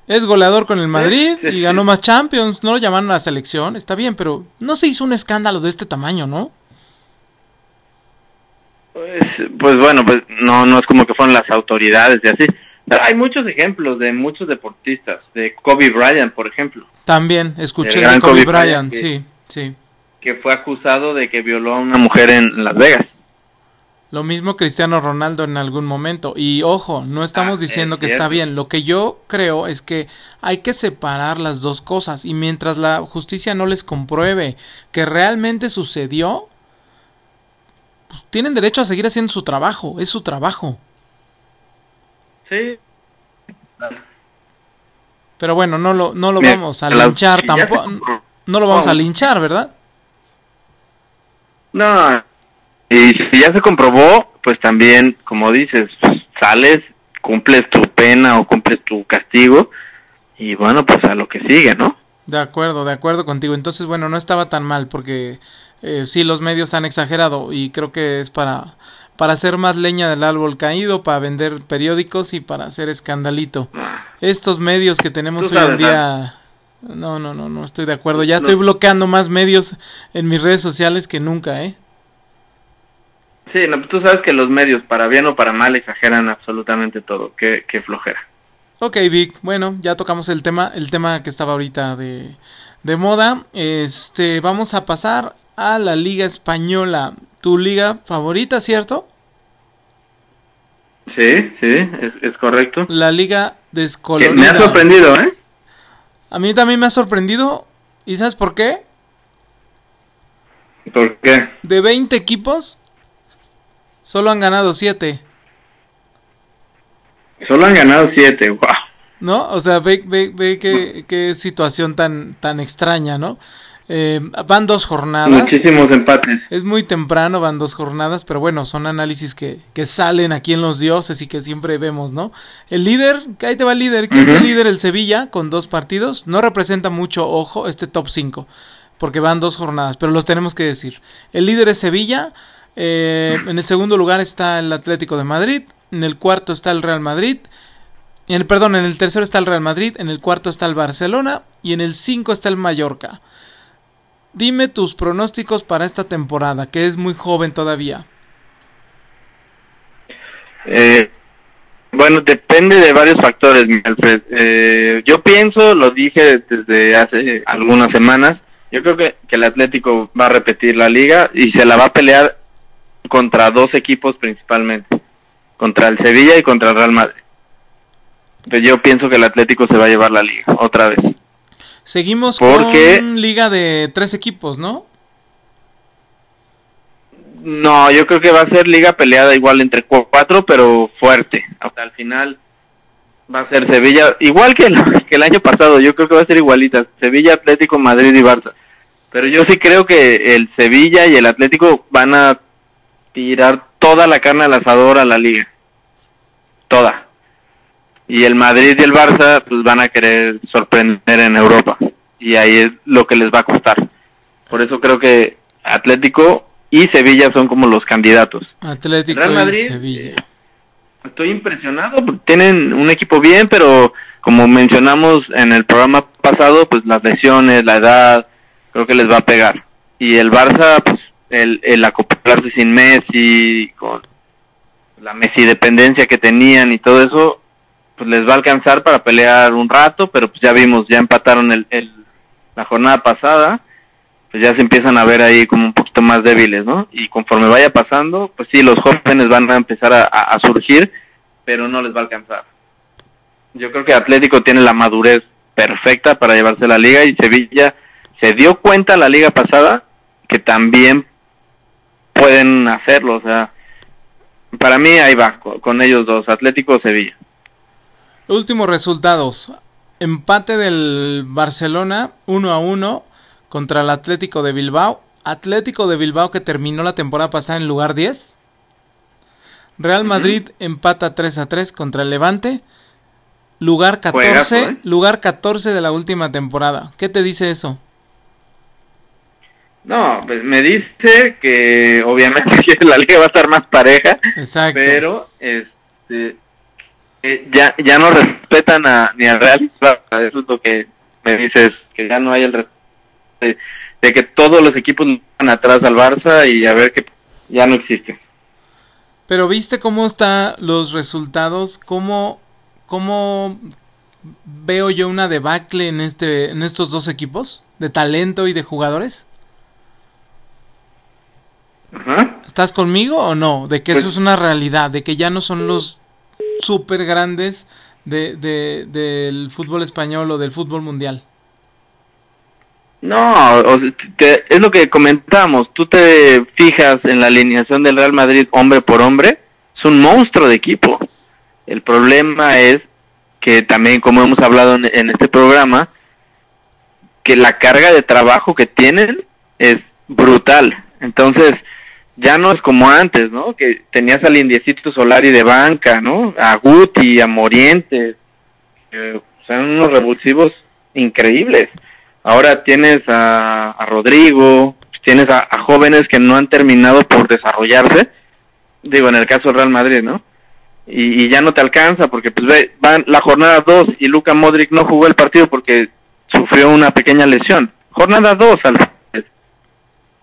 [0.06, 2.62] Es goleador con el Madrid y ganó más Champions.
[2.62, 3.76] No lo llamaron a la selección.
[3.76, 6.50] Está bien, pero no se hizo un escándalo de este tamaño, ¿no?
[8.92, 9.20] Pues,
[9.58, 12.46] pues bueno, pues no, no es como que fueron las autoridades y así
[13.02, 16.86] hay muchos ejemplos de muchos deportistas, de Kobe Bryant, por ejemplo.
[17.04, 19.74] También, escuché de Kobe, Bryant, sí, sí.
[20.20, 23.06] Que fue acusado de que violó a una mujer en Las Vegas.
[24.10, 26.32] Lo mismo Cristiano Ronaldo en algún momento.
[26.34, 28.54] Y ojo, no estamos ah, diciendo que está bien.
[28.54, 30.08] Lo que yo creo es que
[30.40, 32.24] hay que separar las dos cosas.
[32.24, 34.56] Y mientras la justicia no les compruebe
[34.92, 36.48] que realmente sucedió,
[38.08, 40.00] pues tienen derecho a seguir haciendo su trabajo.
[40.00, 40.78] Es su trabajo.
[42.48, 42.78] Sí.
[45.36, 47.90] Pero bueno, no lo, no lo vamos a linchar tampoco.
[48.46, 49.70] No lo vamos a linchar, ¿verdad?
[51.74, 52.27] No.
[52.90, 56.78] Y si ya se comprobó, pues también, como dices, pues, sales,
[57.20, 59.70] cumples tu pena o cumples tu castigo
[60.38, 61.96] y bueno, pues a lo que sigue, ¿no?
[62.26, 63.54] De acuerdo, de acuerdo contigo.
[63.54, 65.38] Entonces, bueno, no estaba tan mal porque
[65.82, 68.76] eh, sí, los medios han exagerado y creo que es para,
[69.16, 73.68] para hacer más leña del árbol caído, para vender periódicos y para hacer escandalito.
[74.20, 76.34] Estos medios que tenemos hoy en día...
[76.80, 78.22] No, no, no, no estoy de acuerdo.
[78.22, 79.76] Ya estoy bloqueando más medios
[80.14, 81.74] en mis redes sociales que nunca, ¿eh?
[83.52, 87.32] Sí, no, tú sabes que los medios, para bien o para mal, exageran absolutamente todo.
[87.36, 88.20] Qué, qué flojera.
[88.80, 92.36] Ok, Vic, bueno, ya tocamos el tema, el tema que estaba ahorita de,
[92.82, 93.44] de moda.
[93.52, 97.14] Este, vamos a pasar a la Liga Española.
[97.40, 99.08] Tu liga favorita, ¿cierto?
[101.16, 101.70] Sí, sí,
[102.22, 102.86] es, correcto.
[102.88, 104.32] La Liga Descolorida.
[104.32, 105.34] me ha sorprendido, ¿eh?
[106.30, 107.66] A mí también me ha sorprendido.
[108.04, 108.82] ¿Y sabes por qué?
[110.92, 111.50] ¿Por qué?
[111.62, 112.80] De 20 equipos,
[114.08, 115.20] solo han ganado 7.
[117.46, 118.60] Solo han ganado 7, wow.
[119.20, 119.48] ¿No?
[119.50, 123.38] O sea, ve, ve, ve qué, qué situación tan, tan extraña, ¿no?
[123.90, 125.30] Eh, van dos jornadas.
[125.30, 126.40] Muchísimos empates.
[126.48, 130.62] Es muy temprano, van dos jornadas, pero bueno, son análisis que, que salen aquí en
[130.62, 132.32] los dioses y que siempre vemos, ¿no?
[132.70, 134.08] El líder, ahí te va el líder.
[134.08, 134.66] ¿Quién es el líder?
[134.66, 136.26] El Sevilla, con dos partidos.
[136.26, 138.46] No representa mucho, ojo, este top 5,
[138.96, 141.00] porque van dos jornadas, pero los tenemos que decir.
[141.34, 142.32] El líder es Sevilla.
[142.80, 145.62] Eh, en el segundo lugar está el Atlético de Madrid.
[145.90, 147.38] En el cuarto está el Real Madrid.
[148.28, 149.96] En el, perdón, en el tercero está el Real Madrid.
[149.98, 151.42] En el cuarto está el Barcelona.
[151.60, 153.20] Y en el cinco está el Mallorca.
[154.32, 158.06] Dime tus pronósticos para esta temporada, que es muy joven todavía.
[160.66, 161.10] Eh,
[161.90, 164.22] bueno, depende de varios factores, Alfred.
[164.30, 168.34] Eh, yo pienso, lo dije desde hace algunas semanas,
[168.70, 171.92] yo creo que, el Atlético va a repetir la liga y se la va a
[171.92, 172.36] pelear
[173.08, 175.00] contra dos equipos principalmente,
[175.56, 177.22] contra el Sevilla y contra el Real Madrid.
[178.62, 180.98] yo pienso que el Atlético se va a llevar la liga otra vez.
[181.84, 184.86] Seguimos con liga de tres equipos, ¿no?
[187.42, 191.44] No, yo creo que va a ser liga peleada igual entre cuatro, pero fuerte.
[191.60, 192.38] Hasta el final
[193.32, 194.74] va a ser Sevilla, igual que el,
[195.08, 196.86] que el año pasado, yo creo que va a ser igualita.
[197.00, 198.52] Sevilla, Atlético, Madrid y Barça.
[199.10, 202.38] Pero yo sí creo que el Sevilla y el Atlético van a
[203.18, 205.48] tirar toda la carne al asador a la liga.
[206.68, 207.08] Toda
[208.08, 211.76] y el Madrid y el Barça pues van a querer sorprender en Europa
[212.18, 213.76] y ahí es lo que les va a costar.
[214.48, 218.44] Por eso creo que Atlético y Sevilla son como los candidatos.
[218.60, 220.14] Atlético y Sevilla.
[221.04, 227.02] Estoy impresionado, tienen un equipo bien, pero como mencionamos en el programa pasado, pues las
[227.04, 228.26] lesiones, la edad,
[228.72, 229.64] creo que les va a pegar.
[229.98, 234.00] Y el Barça, pues el, el acoplarse sin Messi, con
[235.00, 237.40] la Messi dependencia que tenían y todo eso,
[237.96, 241.50] pues les va a alcanzar para pelear un rato, pero pues ya vimos, ya empataron
[241.52, 241.66] el,
[242.54, 243.60] la jornada pasada,
[244.30, 246.88] pues ya se empiezan a ver ahí como un poquito más débiles, ¿no?
[246.92, 250.92] Y conforme vaya pasando, pues sí, los jóvenes van a empezar a, surgir,
[251.44, 252.44] pero no les va a alcanzar.
[253.54, 255.20] Yo creo que Atlético tiene la madurez
[255.54, 257.74] perfecta para llevarse la liga y Sevilla
[258.20, 259.84] se dio cuenta la liga pasada
[260.28, 261.06] que también
[262.18, 263.52] pueden hacerlo, o sea,
[264.58, 267.16] para mí ahí va, con ellos dos, Atlético o Sevilla.
[268.28, 269.52] Últimos resultados.
[270.00, 273.04] Empate del Barcelona 1 a 1
[273.48, 275.02] contra el Atlético de Bilbao.
[275.24, 278.36] Atlético de Bilbao que terminó la temporada pasada en lugar 10.
[279.78, 282.60] Real Madrid empata 3 a 3 contra el Levante.
[283.60, 284.76] Lugar 14, ¿eh?
[284.84, 286.92] lugar 14 de la última temporada.
[286.96, 287.78] ¿Qué te dice eso?
[289.88, 294.18] No, pues me dice que obviamente la liga va a estar más pareja.
[294.36, 294.78] Exacto.
[294.78, 296.36] Pero este
[297.22, 300.86] eh, ya ya no respetan a, ni al Real, eso es lo que
[301.24, 302.78] me dices, que ya no hay el respeto
[304.02, 305.06] de, que todos los equipos
[305.38, 307.06] van atrás al Barça y a ver que
[307.48, 308.18] ya no existe.
[309.26, 312.40] Pero viste cómo están los resultados, cómo,
[312.86, 313.58] cómo
[314.44, 319.27] veo yo una debacle en este, en estos dos equipos, de talento y de jugadores.
[322.46, 323.66] ¿Estás conmigo o no?
[323.66, 326.00] De que eso pues es una realidad, de que ya no son los
[326.60, 327.68] súper grandes
[328.04, 328.36] de,
[328.86, 331.22] del fútbol español o del fútbol mundial.
[333.00, 333.60] No,
[334.18, 335.72] es lo que comentamos.
[335.72, 339.38] Tú te fijas en la alineación del Real Madrid hombre por hombre,
[339.76, 340.98] es un monstruo de equipo.
[341.66, 342.78] El problema es
[343.40, 345.90] que también, como hemos hablado en, en este programa,
[347.22, 349.24] que la carga de trabajo que tienen
[349.58, 349.76] es
[350.08, 350.84] brutal.
[351.00, 351.52] Entonces,
[352.18, 353.54] ya no es como antes, ¿no?
[353.54, 356.34] Que tenías al Indiecito Solari de banca, ¿no?
[356.38, 358.16] A Guti, a Morientes,
[359.48, 360.52] sea, unos revulsivos
[360.94, 361.68] increíbles.
[362.22, 368.10] Ahora tienes a, Rodrigo, tienes a, jóvenes que no han terminado por desarrollarse,
[368.82, 370.22] digo, en el caso del Real Madrid, ¿no?
[370.86, 374.70] Y, ya no te alcanza porque pues ve, van la jornada 2 y Luka Modric
[374.70, 375.88] no jugó el partido porque
[376.34, 377.72] sufrió una pequeña lesión.
[377.90, 378.97] Jornada 2, Alfred.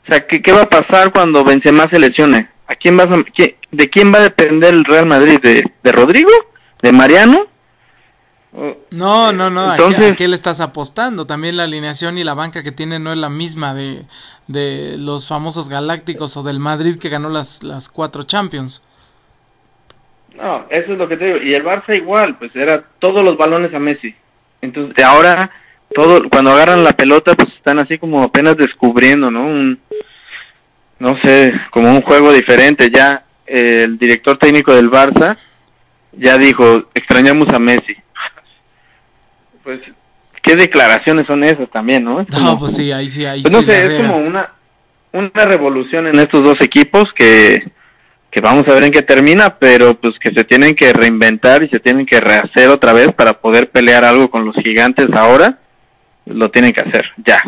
[0.05, 2.49] O sea, ¿qué, ¿qué, va a pasar cuando Benzema se lesione?
[2.67, 3.17] ¿A quién vas a,
[3.71, 5.39] ¿De quién va a depender el Real Madrid?
[5.41, 6.31] ¿De, de Rodrigo?
[6.81, 7.47] ¿De Mariano?
[8.91, 9.71] No, no, no.
[9.71, 11.27] Entonces, ¿a, qué, le estás apostando?
[11.27, 14.03] También la alineación y la banca que tiene no es la misma de,
[14.47, 18.81] de los famosos Galácticos o del Madrid que ganó las, las cuatro Champions.
[20.37, 21.37] No, eso es lo que te digo.
[21.37, 24.15] Y el Barça igual, pues era todos los balones a Messi.
[24.61, 25.51] Entonces, ahora,
[25.93, 29.45] todo, cuando agarran la pelota, pues están así como apenas descubriendo, ¿no?
[29.45, 29.79] Un,
[30.99, 32.89] no sé, como un juego diferente.
[32.93, 35.38] Ya el director técnico del Barça
[36.13, 37.95] ya dijo, extrañamos a Messi
[39.65, 39.81] pues,
[40.43, 42.23] ¿qué declaraciones son esas también, no?
[42.23, 44.51] no, pues sí, ahí sí, ahí pues no sé, es como una,
[45.12, 47.71] una revolución en estos dos equipos que,
[48.29, 51.69] que vamos a ver en qué termina, pero pues que se tienen que reinventar y
[51.69, 55.58] se tienen que rehacer otra vez para poder pelear algo con los gigantes ahora,
[56.27, 57.39] lo tienen que hacer, ya.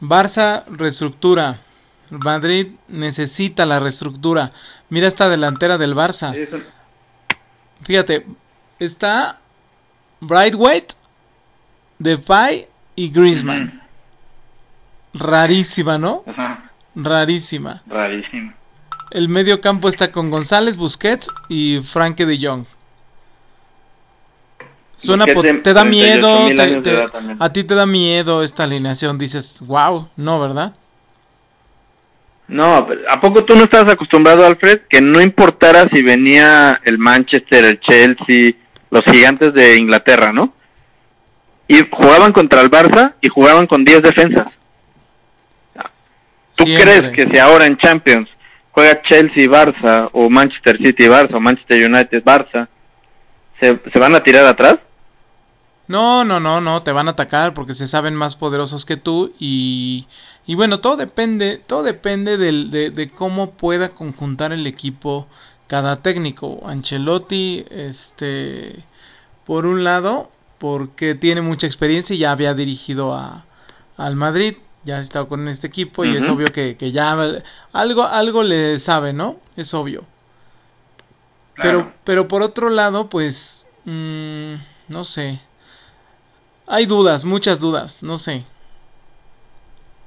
[0.00, 1.58] Barça reestructura.
[2.10, 4.52] Madrid necesita la reestructura.
[4.88, 6.34] Mira esta delantera del Barça.
[7.82, 8.26] Fíjate,
[8.78, 9.38] está
[10.20, 10.92] Brightweight
[11.98, 12.66] Depay
[12.96, 13.82] y Griezmann.
[15.14, 16.24] Rarísima, ¿no?
[16.94, 17.82] Rarísima.
[17.86, 18.54] Rarísima.
[19.10, 22.66] El medio campo está con González, Busquets y Frankie de Jong.
[24.96, 26.48] Suena te da miedo,
[27.38, 30.74] a ti te da miedo esta alineación, dices, wow, no, ¿verdad?
[32.48, 37.64] No, ¿a poco tú no estás acostumbrado, Alfred, que no importara si venía el Manchester,
[37.64, 38.52] el Chelsea,
[38.90, 40.54] los gigantes de Inglaterra, ¿no?
[41.68, 44.48] y jugaban contra el Barça y jugaban con 10 defensas.
[46.56, 48.28] ¿Tú crees que si ahora en Champions
[48.72, 52.68] juega Chelsea Barça o Manchester City Barça o Manchester United Barça,
[53.60, 54.76] ¿se, se van a tirar atrás?
[55.86, 59.34] No, no, no, no, te van a atacar porque se saben más poderosos que tú
[59.38, 60.06] y,
[60.48, 65.26] y bueno, todo depende, todo depende del, de, de cómo pueda conjuntar el equipo
[65.66, 66.62] cada técnico.
[66.64, 68.82] Ancelotti, este,
[69.44, 73.44] por un lado, porque tiene mucha experiencia y ya había dirigido a,
[73.98, 77.14] al Madrid, ya ha estado con este equipo y es obvio que, que, ya
[77.72, 79.36] algo, algo le sabe, ¿no?
[79.54, 80.06] Es obvio.
[81.56, 84.54] Pero, pero por otro lado, pues, mmm,
[84.88, 85.42] no sé.
[86.66, 88.46] Hay dudas, muchas dudas, no sé.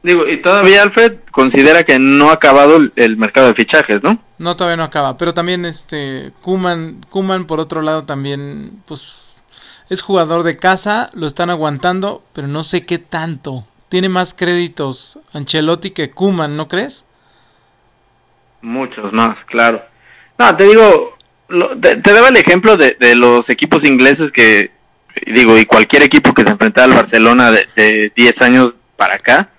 [0.04, 4.20] Digo, y todavía Alfred considera que no ha acabado el, mercado de fichajes, ¿no?
[4.40, 9.28] No, todavía no acaba, pero también este Kuman, Kuman por otro lado también pues
[9.90, 13.66] es jugador de casa, lo están aguantando, pero no sé qué tanto.
[13.90, 17.06] Tiene más créditos Ancelotti que Kuman, ¿no crees?
[18.62, 19.84] Muchos más, claro.
[20.40, 21.18] No, te digo,
[21.80, 24.72] te, daba el ejemplo de, los equipos ingleses que,
[25.28, 29.50] digo, y cualquier equipo que se enfrentaba al Barcelona de, de 10 años para acá,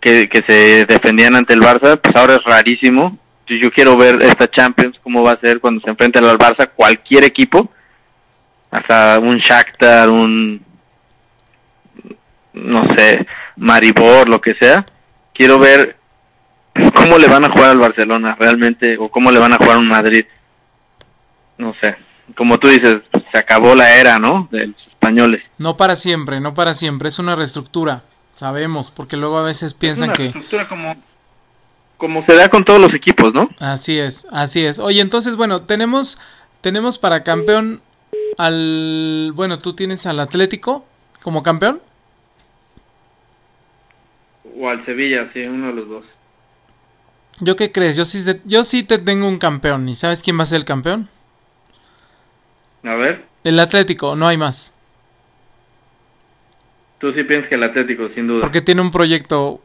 [0.00, 3.18] que, se defendían ante el Barça, pues ahora es rarísimo.
[3.46, 7.24] Yo quiero ver esta Champions, cómo va a ser cuando se enfrente al Barça, cualquier
[7.24, 7.70] equipo
[8.70, 10.62] hasta un Shakhtar, un
[12.52, 14.84] no sé, Maribor, lo que sea.
[15.32, 15.96] Quiero ver
[16.94, 19.80] cómo le van a jugar al Barcelona realmente o cómo le van a jugar a
[19.80, 20.24] un Madrid.
[21.58, 21.96] No sé,
[22.36, 22.96] como tú dices,
[23.32, 24.48] se acabó la era, ¿no?
[24.50, 25.42] De los españoles.
[25.58, 28.02] No para siempre, no para siempre, es una reestructura,
[28.40, 30.22] sabemos, porque luego a veces piensan que...
[30.22, 30.96] Reestructura como,
[31.98, 33.50] como se da con todos los equipos, ¿no?
[33.58, 34.78] Así es, así es.
[34.78, 36.18] Oye, entonces, bueno, tenemos,
[36.62, 37.82] tenemos para campeón
[38.38, 39.32] al...
[39.34, 40.86] Bueno, tú tienes al Atlético
[41.22, 41.82] como campeón.
[44.58, 46.04] O al Sevilla, sí, uno de los dos.
[47.40, 47.94] ¿Yo qué crees?
[47.94, 49.86] Yo sí, yo sí te tengo un campeón.
[49.86, 51.10] ¿Y sabes quién va a ser el campeón?
[52.84, 53.26] A ver.
[53.44, 54.74] El Atlético, no hay más.
[57.00, 58.40] Tú sí piensas que el Atlético, sin duda.
[58.40, 59.62] Porque tiene un proyecto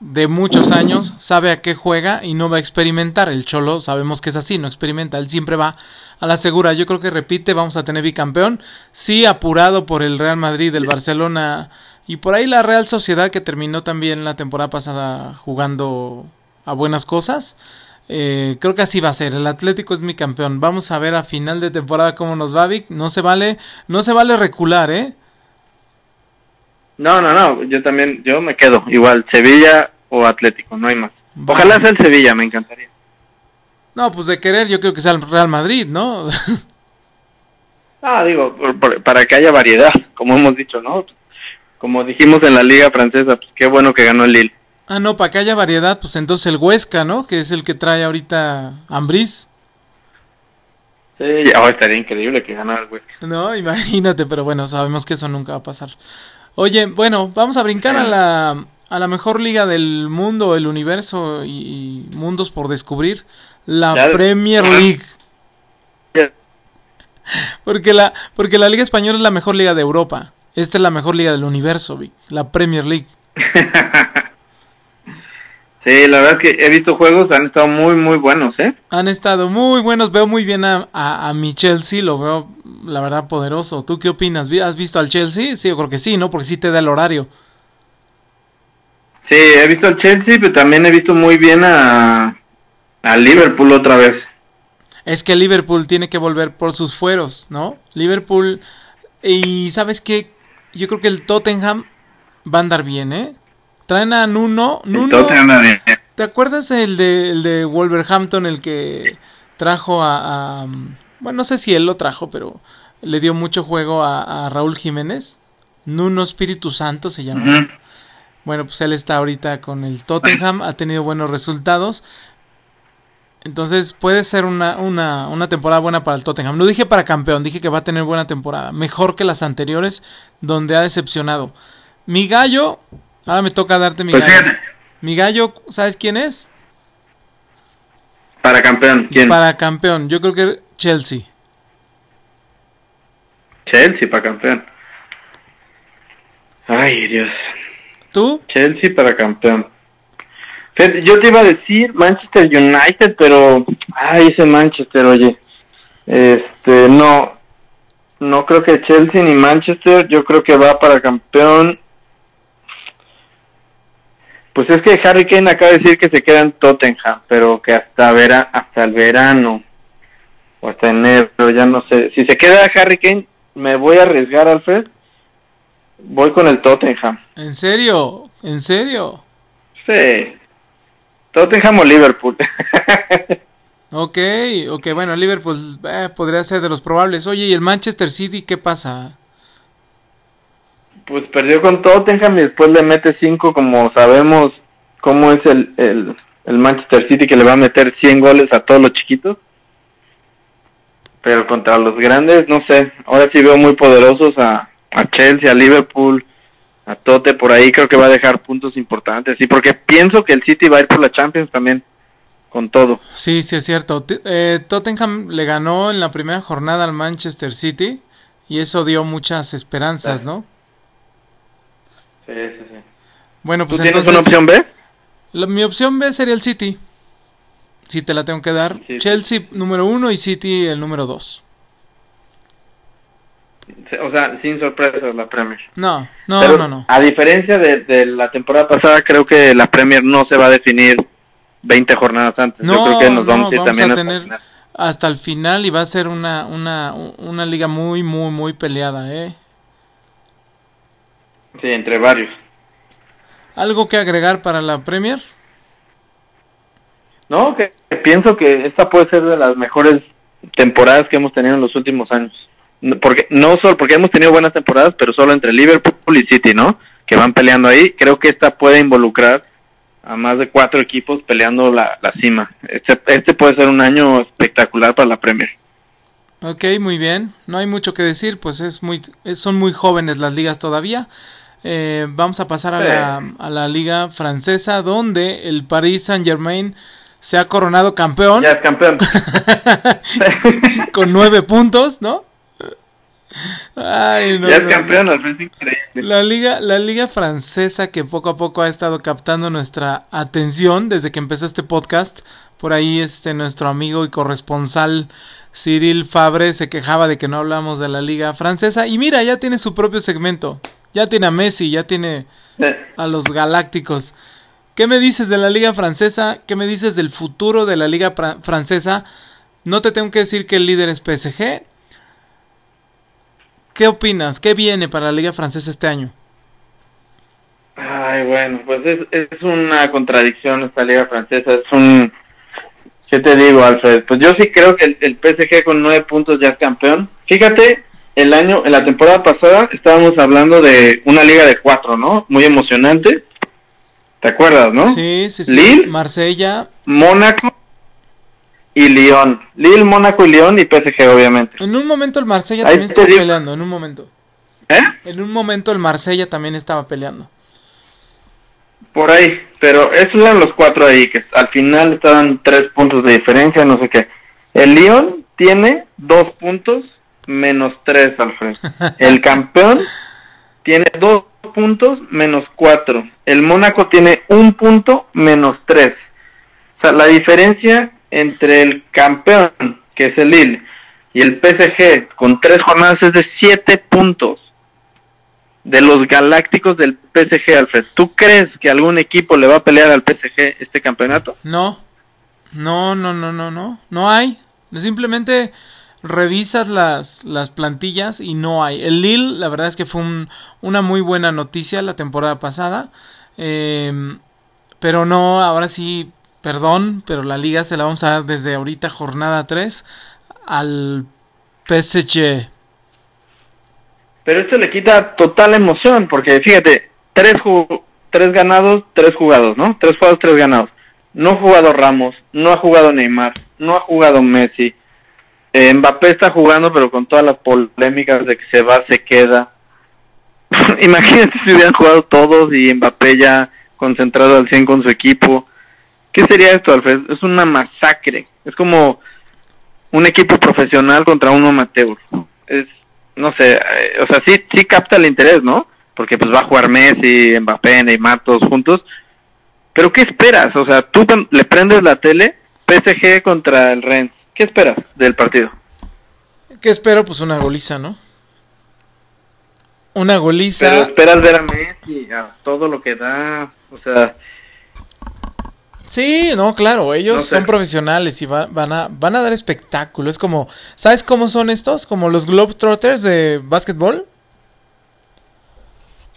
[0.00, 3.28] de muchos años, sabe a qué juega y no va a experimentar.
[3.28, 5.76] El Cholo sabemos que es así, no experimenta, él siempre va
[6.20, 6.72] a la segura.
[6.72, 8.60] Yo creo que repite, vamos a tener bicampeón.
[8.92, 11.70] Sí, apurado por el Real Madrid, el Barcelona
[12.06, 16.26] y por ahí la Real Sociedad que terminó también la temporada pasada jugando
[16.64, 17.56] a buenas cosas.
[18.08, 19.34] Eh, creo que así va a ser.
[19.34, 20.60] El Atlético es mi campeón.
[20.60, 22.86] Vamos a ver a final de temporada cómo nos va, Vic.
[22.90, 23.56] No se vale,
[23.88, 25.14] no se vale recular, ¿eh?
[26.98, 31.12] No, no, no, yo también, yo me quedo igual, Sevilla o Atlético, no hay más.
[31.46, 32.88] Ojalá sea el Sevilla, me encantaría.
[33.94, 36.28] No, pues de querer yo creo que sea el Real Madrid, ¿no?
[38.08, 38.56] Ah, digo,
[39.02, 41.04] para que haya variedad, como hemos dicho, ¿no?
[41.78, 44.54] Como dijimos en la liga francesa, pues qué bueno que ganó el Lille.
[44.86, 47.26] Ah, no, para que haya variedad, pues entonces el Huesca, ¿no?
[47.26, 49.48] Que es el que trae ahorita Ambris.
[51.18, 51.24] Sí,
[51.58, 53.12] oh, estaría increíble que ganara el Huesca.
[53.22, 55.88] No, imagínate, pero bueno, sabemos que eso nunca va a pasar.
[56.56, 61.44] Oye, bueno, vamos a brincar a la, a la mejor liga del mundo, el universo
[61.44, 63.24] y, mundos por descubrir,
[63.66, 65.02] la Premier League.
[67.64, 70.32] Porque la, porque la Liga Española es la mejor liga de Europa.
[70.54, 73.06] Esta es la mejor liga del universo, la Premier League.
[75.86, 78.74] Sí, la verdad es que he visto juegos, han estado muy, muy buenos, ¿eh?
[78.90, 82.48] Han estado muy buenos, veo muy bien a, a, mi Chelsea, lo veo,
[82.84, 83.84] la verdad, poderoso.
[83.84, 84.50] ¿Tú qué opinas?
[84.64, 85.56] ¿Has visto al Chelsea?
[85.56, 86.28] Sí, yo creo que sí, ¿no?
[86.28, 87.28] Porque sí te da el horario.
[89.30, 92.36] Sí, he visto al Chelsea, pero también he visto muy bien a,
[93.02, 94.12] a Liverpool otra vez.
[95.04, 97.76] Es que Liverpool tiene que volver por sus fueros, ¿no?
[97.94, 98.60] Liverpool,
[99.22, 100.32] y ¿sabes qué?
[100.74, 101.84] Yo creo que el Tottenham
[102.52, 103.36] va a andar bien, ¿eh?
[103.86, 104.82] Traen a Nuno.
[104.84, 105.26] Nuno
[106.14, 109.18] ¿Te acuerdas el de, el de Wolverhampton, el que
[109.56, 110.66] trajo a,
[111.20, 112.60] Bueno, no sé si él lo trajo, pero
[113.02, 115.40] le dio mucho juego a, Raúl Jiménez.
[115.84, 117.68] Nuno Espíritu Santo se llama.
[118.44, 122.02] Bueno, pues él está ahorita con el Tottenham, ha tenido buenos resultados.
[123.44, 126.56] Entonces puede ser una, una, una, temporada buena para el Tottenham.
[126.56, 128.72] No dije para campeón, dije que va a tener buena temporada.
[128.72, 130.02] Mejor que las anteriores,
[130.40, 131.52] donde ha decepcionado.
[132.06, 132.80] Mi gallo
[133.26, 134.52] Ahora me toca darte mi pues gallo.
[135.00, 136.50] Mi gallo, ¿sabes quién es?
[138.40, 139.28] Para campeón, ¿quién?
[139.28, 141.20] Para campeón, yo creo que Chelsea.
[143.70, 144.64] Chelsea para campeón.
[146.68, 147.28] Ay, Dios.
[148.12, 148.40] ¿Tú?
[148.48, 149.66] Chelsea para campeón.
[151.04, 155.38] Yo te iba a decir Manchester United, pero ay, ese Manchester, oye.
[156.06, 157.36] Este, no
[158.20, 161.78] no creo que Chelsea ni Manchester, yo creo que va para campeón
[164.56, 167.74] pues es que Harry Kane acaba de decir que se queda en Tottenham, pero que
[167.74, 169.62] hasta vera, hasta el verano
[170.60, 172.10] o hasta enero, ya no sé.
[172.14, 174.84] Si se queda Harry Kane, me voy a arriesgar, Alfred.
[175.98, 177.20] Voy con el Tottenham.
[177.36, 178.30] ¿En serio?
[178.42, 179.22] ¿En serio?
[179.84, 180.34] Sí.
[181.32, 182.38] Tottenham o Liverpool.
[183.92, 184.18] ok,
[184.70, 187.26] ok, bueno, Liverpool eh, podría ser de los probables.
[187.26, 189.18] Oye, ¿y el Manchester City qué pasa?
[191.06, 194.48] Pues perdió con Tottenham y después le mete 5 como sabemos
[195.00, 198.60] cómo es el, el, el, Manchester City que le va a meter 100 goles a
[198.60, 199.38] todos los chiquitos.
[201.22, 205.54] Pero contra los grandes, no sé, ahora sí veo muy poderosos a, a Chelsea, a
[205.54, 206.24] Liverpool,
[206.86, 209.36] a Tote por ahí, creo que va a dejar puntos importantes.
[209.40, 211.82] Y porque pienso que el City va a ir por la Champions también,
[212.48, 213.00] con todo.
[213.14, 214.04] Sí, sí es cierto.
[214.24, 218.00] Eh, Tottenham le ganó en la primera jornada al Manchester City
[218.48, 220.44] y eso dio muchas esperanzas, ¿no?
[222.26, 222.76] Sí, sí, sí.
[223.42, 224.64] Bueno, pues ¿Tú tienes una opción B?
[225.32, 226.78] mi opción B sería el City.
[227.88, 228.76] Si te la tengo que dar.
[228.98, 231.44] Chelsea número uno y City el número dos.
[234.00, 235.58] O sea, sin sorpresas la Premier.
[235.74, 236.84] No, no, no, no.
[236.88, 240.96] A diferencia de, la temporada pasada, creo que la Premier no se va a definir
[241.62, 242.64] 20 jornadas antes.
[242.64, 244.28] No, Yo creo que nos vamos, también a tener
[244.74, 249.12] hasta el final y va a ser una, una, una liga muy, muy, muy peleada,
[249.12, 249.34] ¿eh?
[251.60, 252.30] Sí, entre varios.
[253.54, 255.18] ¿Algo que agregar para la Premier?
[257.28, 257.72] No, que
[258.04, 260.02] pienso que esta puede ser de las mejores
[260.54, 262.32] temporadas que hemos tenido en los últimos años.
[263.00, 266.78] Porque no solo porque hemos tenido buenas temporadas, pero solo entre Liverpool y City, ¿no?
[267.06, 267.94] Que van peleando ahí.
[267.98, 269.44] Creo que esta puede involucrar
[270.04, 272.50] a más de cuatro equipos peleando la, la cima.
[272.68, 275.50] Este, este puede ser un año espectacular para la Premier.
[276.42, 277.32] Ok, muy bien.
[277.46, 279.00] No hay mucho que decir, pues es muy,
[279.34, 281.08] son muy jóvenes las ligas todavía.
[281.68, 286.76] Eh, vamos a pasar a, la, a la liga francesa donde el Paris Saint Germain
[287.18, 288.44] se ha coronado campeón.
[288.44, 288.96] Ya es campeón.
[290.92, 292.24] con nueve puntos, ¿no?
[293.74, 295.82] Ay, no, ya es campeón, es increíble.
[295.94, 301.10] La liga, la liga francesa que poco a poco ha estado captando nuestra atención desde
[301.10, 302.20] que empezó este podcast.
[302.58, 305.08] Por ahí este nuestro amigo y corresponsal
[305.52, 309.38] Cyril Fabre se quejaba de que no hablamos de la liga francesa y mira, ya
[309.38, 310.60] tiene su propio segmento.
[310.96, 312.24] Ya tiene a Messi, ya tiene
[312.96, 314.14] a los Galácticos.
[314.74, 316.38] ¿Qué me dices de la liga francesa?
[316.46, 319.04] ¿Qué me dices del futuro de la liga francesa?
[319.64, 321.64] No te tengo que decir que el líder es PSG.
[323.74, 324.40] ¿Qué opinas?
[324.40, 326.10] ¿Qué viene para la liga francesa este año?
[327.76, 328.80] Ay, bueno, pues
[329.10, 331.50] es, una contradicción esta liga francesa.
[331.50, 332.10] Es un...
[333.10, 334.02] ¿Qué te digo, Alfred?
[334.08, 337.06] Pues yo sí creo que el, el PSG con nueve puntos ya es campeón.
[337.26, 337.85] Fíjate
[338.16, 342.24] el año, en la temporada pasada estábamos hablando de una liga de cuatro, ¿no?
[342.28, 343.24] Muy emocionante.
[344.20, 344.94] ¿Te acuerdas, no?
[344.94, 345.54] Sí, sí, sí.
[345.54, 346.68] Lille, Marsella.
[346.86, 347.54] Mónaco
[348.74, 349.40] y Lyon.
[349.54, 351.62] Lille, Mónaco y Lyon y PSG, obviamente.
[351.62, 353.18] En un momento el Marsella Ahí también estaba digo.
[353.20, 354.08] peleando, en un momento.
[354.68, 354.80] ¿Eh?
[355.04, 357.28] En un momento el Marsella también estaba peleando.
[358.94, 359.40] Por ahí.
[359.60, 363.78] Pero esos eran los cuatro ahí, que al final estaban tres puntos de diferencia, no
[363.78, 364.08] sé qué.
[364.54, 366.84] El Lyon tiene dos puntos
[367.26, 368.56] menos tres, Alfred.
[368.98, 369.80] El campeón
[370.62, 371.24] tiene dos
[371.54, 373.06] puntos menos cuatro.
[373.24, 375.94] El Mónaco tiene un punto menos tres.
[376.78, 379.52] O sea, la diferencia entre el campeón,
[379.94, 380.62] que es el Lille,
[381.12, 384.40] y el PSG con tres jornadas es de siete puntos.
[385.64, 387.86] De los galácticos del PSG, Alfred.
[387.94, 391.36] ¿Tú crees que algún equipo le va a pelear al PSG este campeonato?
[391.42, 391.80] No,
[392.52, 394.36] no, no, no, no, no, no hay.
[394.72, 395.52] Simplemente
[396.08, 398.82] revisas las, las plantillas y no hay.
[398.82, 400.28] El Lille, la verdad es que fue un-
[400.60, 402.90] una muy buena noticia la temporada pasada.
[403.38, 403.92] Eh,
[404.80, 406.10] pero no, ahora sí,
[406.42, 409.84] perdón, pero la liga se la vamos a dar desde ahorita, jornada 3,
[410.46, 411.06] al
[411.66, 412.48] PSG.
[414.24, 417.34] Pero esto le quita total emoción, porque fíjate, tres,
[418.10, 419.76] tres ganados, tres jugados, ¿no?
[419.80, 420.70] Tres jugados, tres ganados.
[421.14, 424.74] No ha jugado Ramos, no ha jugado Neymar, no ha jugado Messi.
[425.58, 429.52] Eh, Mbappé está jugando, pero con todas las polémicas de que se va, se queda.
[430.82, 435.48] Imagínate si hubieran jugado todos y Mbappé ya concentrado al 100 con su equipo.
[436.12, 437.10] ¿Qué sería esto, Alfred?
[437.10, 438.28] Es una masacre.
[438.44, 439.00] Es como
[439.92, 441.96] un equipo profesional contra uno amateur.
[442.46, 442.66] Es,
[443.16, 445.68] no sé, eh, o sea, sí, sí capta el interés, ¿no?
[445.94, 448.84] Porque pues va a jugar Messi, Mbappé, Neymar, todos juntos.
[449.72, 450.54] Pero ¿qué esperas?
[450.54, 452.36] O sea, tú le prendes la tele,
[452.68, 454.15] PSG contra el Rennes.
[454.36, 455.50] ¿Qué esperas del partido?
[456.60, 457.04] ¿Qué espero?
[457.04, 457.96] Pues una goliza, ¿no?
[459.94, 460.68] Una goliza.
[460.68, 464.14] Pero esperas ver a Messi, a todo lo que da, o sea,
[465.86, 467.36] Sí, no, claro, ellos No sé.
[467.36, 470.10] son profesionales y va- van, a, van a dar espectáculo.
[470.10, 471.86] Es como, ¿sabes cómo son estos?
[471.86, 474.04] Como los Globetrotters de básquetbol.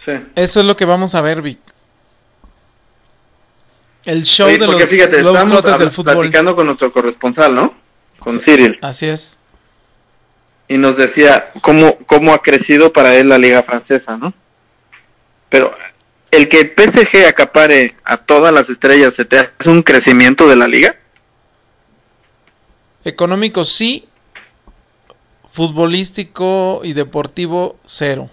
[0.04, 0.12] sí.
[0.34, 1.60] Eso es lo que vamos a ver, Vic.
[4.04, 6.14] El show de los fíjate, estamos Globetrotters del fútbol.
[6.16, 7.72] platicando con nuestro corresponsal, ¿no?
[8.20, 8.40] Con Sí.
[8.46, 8.78] Cyril.
[8.82, 9.36] Así es.
[10.68, 14.32] y nos decía cómo, cómo ha crecido para él la liga francesa, ¿no?
[15.48, 15.72] Pero
[16.30, 20.54] el que el PSG acapare a todas las estrellas, ¿se te hace un crecimiento de
[20.54, 20.94] la liga?
[23.04, 24.06] Económico sí,
[25.50, 28.30] futbolístico y deportivo cero.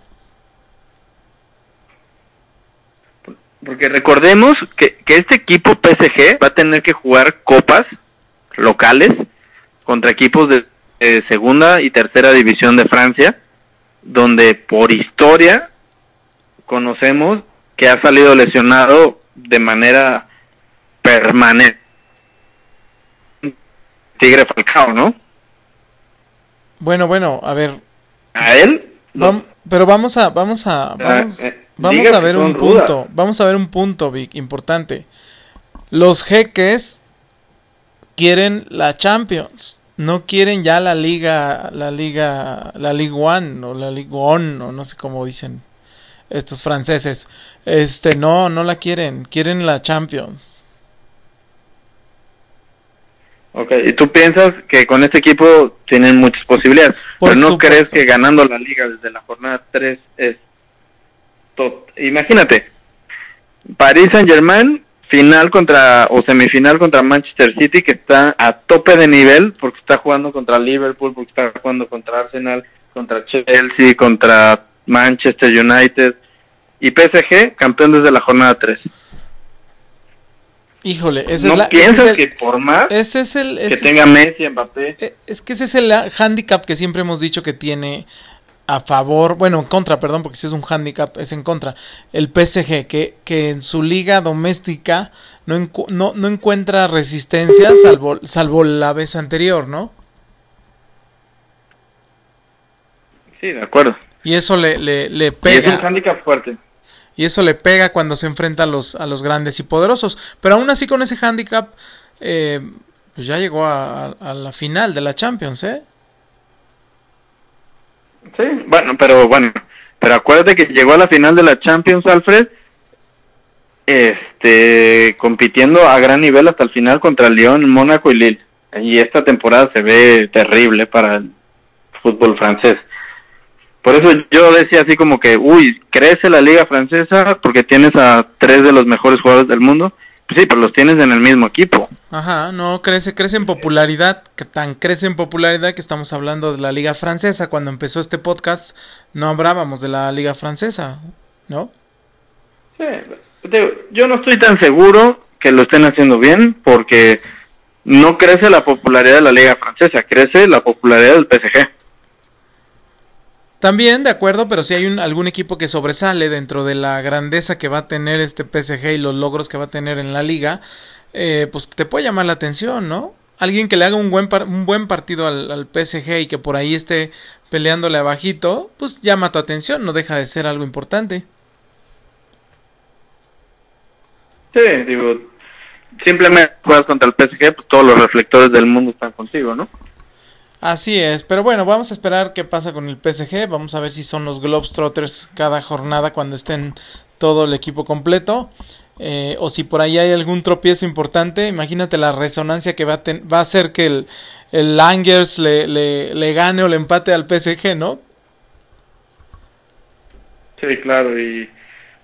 [3.66, 7.82] Porque recordemos que, que este equipo PSG va a tener que jugar copas
[8.58, 9.10] locales
[9.88, 10.66] contra equipos de
[11.00, 13.40] eh, segunda y tercera división de Francia,
[14.02, 15.70] donde por historia
[16.66, 17.44] conocemos
[17.78, 20.28] que ha salido lesionado de manera
[21.02, 21.80] permanente.
[24.20, 25.16] Tigre Falcao, ¿no?
[26.80, 27.72] Bueno, bueno, a ver,
[28.34, 32.56] A él, Vam- pero vamos a, vamos a, vamos, eh, vamos diga a ver un
[32.56, 35.06] punto, vamos a ver un punto, Vic, importante.
[35.92, 37.00] Los jeques
[38.18, 43.90] quieren la Champions, no quieren ya la liga, la liga, la Ligue One o la
[43.92, 45.62] Ligue One o no sé cómo dicen
[46.30, 47.30] estos franceses.
[47.66, 50.66] Este, no, no la quieren, quieren la Champions.
[53.54, 57.70] Ok, y tú piensas que con este equipo tienen muchas posibilidades, Por pero no supuesto.
[57.76, 60.38] crees que ganando la liga desde la jornada 3 es...
[61.56, 62.70] tot- Imagínate,
[63.76, 69.08] Paris Saint Germain, final contra, o semifinal contra Manchester City, que está a tope de
[69.08, 75.52] nivel, porque está jugando contra Liverpool, porque está jugando contra Arsenal, contra Chelsea, contra Manchester
[75.54, 76.16] United,
[76.80, 78.80] y PSG, campeón desde la jornada 3.
[80.84, 83.68] Híjole, ¿No es la, ese piensas es el- que por más ese es el, ese
[83.70, 84.96] que es- tenga Messi, Mbappé...
[85.00, 88.06] Eh, Es que ese es el handicap que siempre hemos dicho que tiene
[88.68, 91.74] a favor, bueno, en contra, perdón, porque si es un handicap es en contra,
[92.12, 95.12] el PSG, que, que en su liga doméstica
[95.46, 99.94] no, encu- no, no encuentra resistencia salvo, salvo la vez anterior, ¿no?
[103.40, 103.96] Sí, de acuerdo.
[104.24, 106.58] Y eso le, le, le Y es un pega, handicap fuerte.
[107.16, 110.18] y eso le pega cuando se enfrenta a los, a los grandes y poderosos.
[110.42, 111.74] Pero aún así con ese handicap,
[112.20, 112.60] eh,
[113.16, 115.84] pues ya llegó a, a la final de la Champions, ¿eh?
[118.36, 119.52] Sí, bueno, pero bueno,
[120.00, 122.48] pero acuérdate que llegó a la final de la Champions, Alfred,
[123.86, 128.40] este, compitiendo a gran nivel hasta el final contra Lyon, Mónaco y Lille.
[128.82, 131.32] Y esta temporada se ve terrible para el
[132.04, 132.76] fútbol francés.
[133.82, 138.28] Por eso yo decía así como que, uy, crece la liga francesa porque tienes a
[138.38, 139.94] tres de los mejores jugadores del mundo.
[140.28, 141.90] Pues sí, pero los tienes en el mismo equipo.
[142.18, 146.60] Ajá, no, crece, crece en popularidad, que tan crece en popularidad que estamos hablando de
[146.60, 147.48] la liga francesa.
[147.48, 148.76] Cuando empezó este podcast
[149.14, 151.00] no hablábamos de la liga francesa,
[151.48, 151.70] ¿no?
[152.76, 152.86] Sí,
[153.92, 157.22] yo no estoy tan seguro que lo estén haciendo bien porque
[157.84, 161.70] no crece la popularidad de la liga francesa, crece la popularidad del PSG.
[163.60, 167.60] También, de acuerdo, pero si hay un, algún equipo que sobresale dentro de la grandeza
[167.60, 170.24] que va a tener este PSG y los logros que va a tener en la
[170.24, 170.62] liga,
[171.14, 173.14] eh, pues te puede llamar la atención, ¿no?
[173.40, 176.56] Alguien que le haga un buen, un buen partido al, al, PSG y que por
[176.56, 177.12] ahí esté
[177.50, 181.26] peleándole abajito, pues llama tu atención, no deja de ser algo importante.
[184.54, 185.22] Sí, digo,
[186.04, 189.68] simplemente juegas contra el PSG, pues todos los reflectores del mundo están contigo, ¿no?
[190.60, 193.92] Así es, pero bueno, vamos a esperar qué pasa con el PSG, vamos a ver
[193.92, 196.74] si son los Globetrotters cada jornada cuando estén
[197.20, 198.50] todo el equipo completo,
[199.00, 203.04] eh, o si por ahí hay algún tropiezo importante, imagínate la resonancia que va a,
[203.32, 204.08] va a hacer que el,
[204.52, 208.00] el Langers le, le, le gane o le empate al PSG, ¿no?
[210.60, 211.50] Sí, claro, y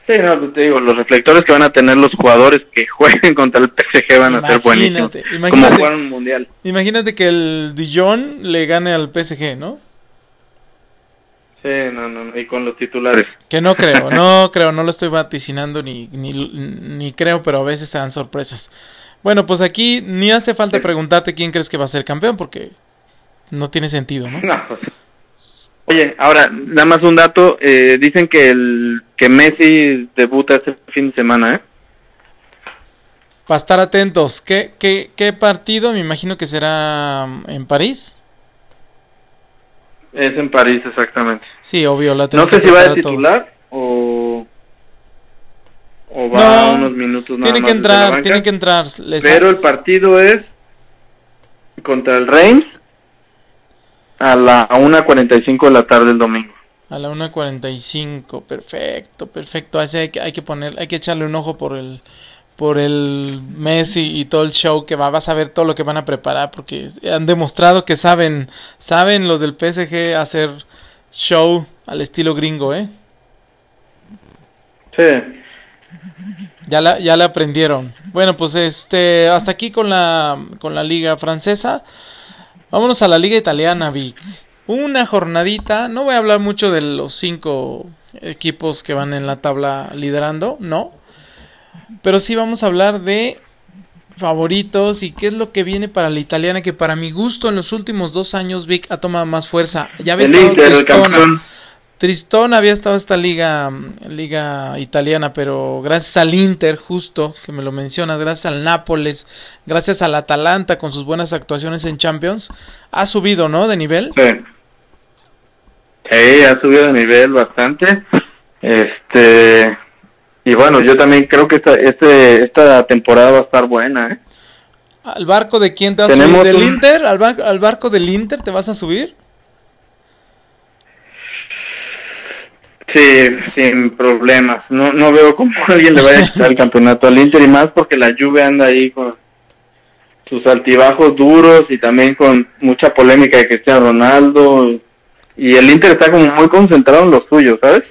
[0.05, 3.61] Sí, no, te digo, los reflectores que van a tener los jugadores que jueguen contra
[3.61, 5.11] el PSG van a ser buenísimos.
[5.49, 6.47] como jugar un mundial.
[6.63, 9.79] Imagínate que el Dijon le gane al PSG, ¿no?
[11.63, 13.23] Sí, no, no, y con los titulares.
[13.49, 17.63] Que no creo, no creo, no lo estoy vaticinando ni, ni, ni creo, pero a
[17.63, 18.69] veces se dan sorpresas.
[19.23, 22.71] Bueno, pues aquí ni hace falta preguntarte quién crees que va a ser campeón porque
[23.49, 24.41] no tiene sentido, ¿no?
[24.41, 24.81] No, pues
[25.85, 31.09] Oye, ahora, nada más un dato, eh, dicen que el que Messi debuta este fin
[31.09, 31.61] de semana, ¿eh?
[33.47, 35.91] Para estar atentos, ¿Qué, qué, qué partido?
[35.91, 38.17] Me imagino que será en París.
[40.13, 41.43] Es en París, exactamente.
[41.61, 42.13] Sí, obvio.
[42.13, 44.45] La no sé si va a titular o,
[46.11, 48.85] o va a unos minutos nada tiene que entrar, tiene que entrar.
[49.21, 50.37] Pero el partido es
[51.81, 52.65] contra el Reims
[54.19, 56.53] a la 1.45 de la tarde el domingo.
[56.89, 59.79] A la 1.45, perfecto, perfecto.
[59.79, 62.01] Así hay que, hay que poner, hay que echarle un ojo por el
[62.55, 65.83] por el Messi y todo el show que va, vas a ver todo lo que
[65.83, 70.49] van a preparar porque han demostrado que saben, saben los del PSG hacer
[71.11, 72.89] show al estilo gringo, ¿eh?
[74.95, 75.03] Sí.
[76.67, 77.93] Ya la, ya la aprendieron.
[78.13, 81.83] Bueno, pues este, hasta aquí con la, con la liga francesa.
[82.69, 84.21] Vámonos a la liga italiana, Vic.
[84.65, 87.87] Una jornadita, no voy a hablar mucho de los cinco
[88.21, 90.91] equipos que van en la tabla liderando, no.
[92.01, 93.39] Pero sí vamos a hablar de
[94.17, 97.55] favoritos y qué es lo que viene para la italiana que para mi gusto en
[97.55, 99.89] los últimos dos años Vic ha tomado más fuerza.
[99.99, 100.31] Ya ves
[101.97, 103.71] Tristón había estado esta liga,
[104.09, 109.25] liga italiana, pero gracias al Inter, justo que me lo menciona, gracias al Nápoles,
[109.65, 112.49] gracias al Atalanta con sus buenas actuaciones en Champions,
[112.91, 113.69] ha subido, ¿no?
[113.69, 114.11] De nivel.
[114.17, 114.29] Sí,
[116.11, 118.03] sí ha subido de nivel bastante.
[118.61, 119.77] Este,
[120.45, 124.19] y bueno, yo también creo que esta, este, esta temporada va a estar buena, ¿eh?
[125.03, 126.43] ¿Al barco de quién te vas a subir?
[126.43, 127.05] ¿Del Inter?
[127.05, 129.15] ¿Al, ¿Al barco del Inter te vas a subir?
[132.93, 134.63] Sí, sin problemas.
[134.69, 137.67] No, no veo cómo alguien le vaya a quitar el campeonato al Inter y más
[137.73, 139.15] porque la Juve anda ahí con
[140.29, 144.79] sus altibajos duros y también con mucha polémica de Cristiano Ronaldo
[145.35, 147.83] y el Inter está como muy concentrado en lo suyo, ¿sabes?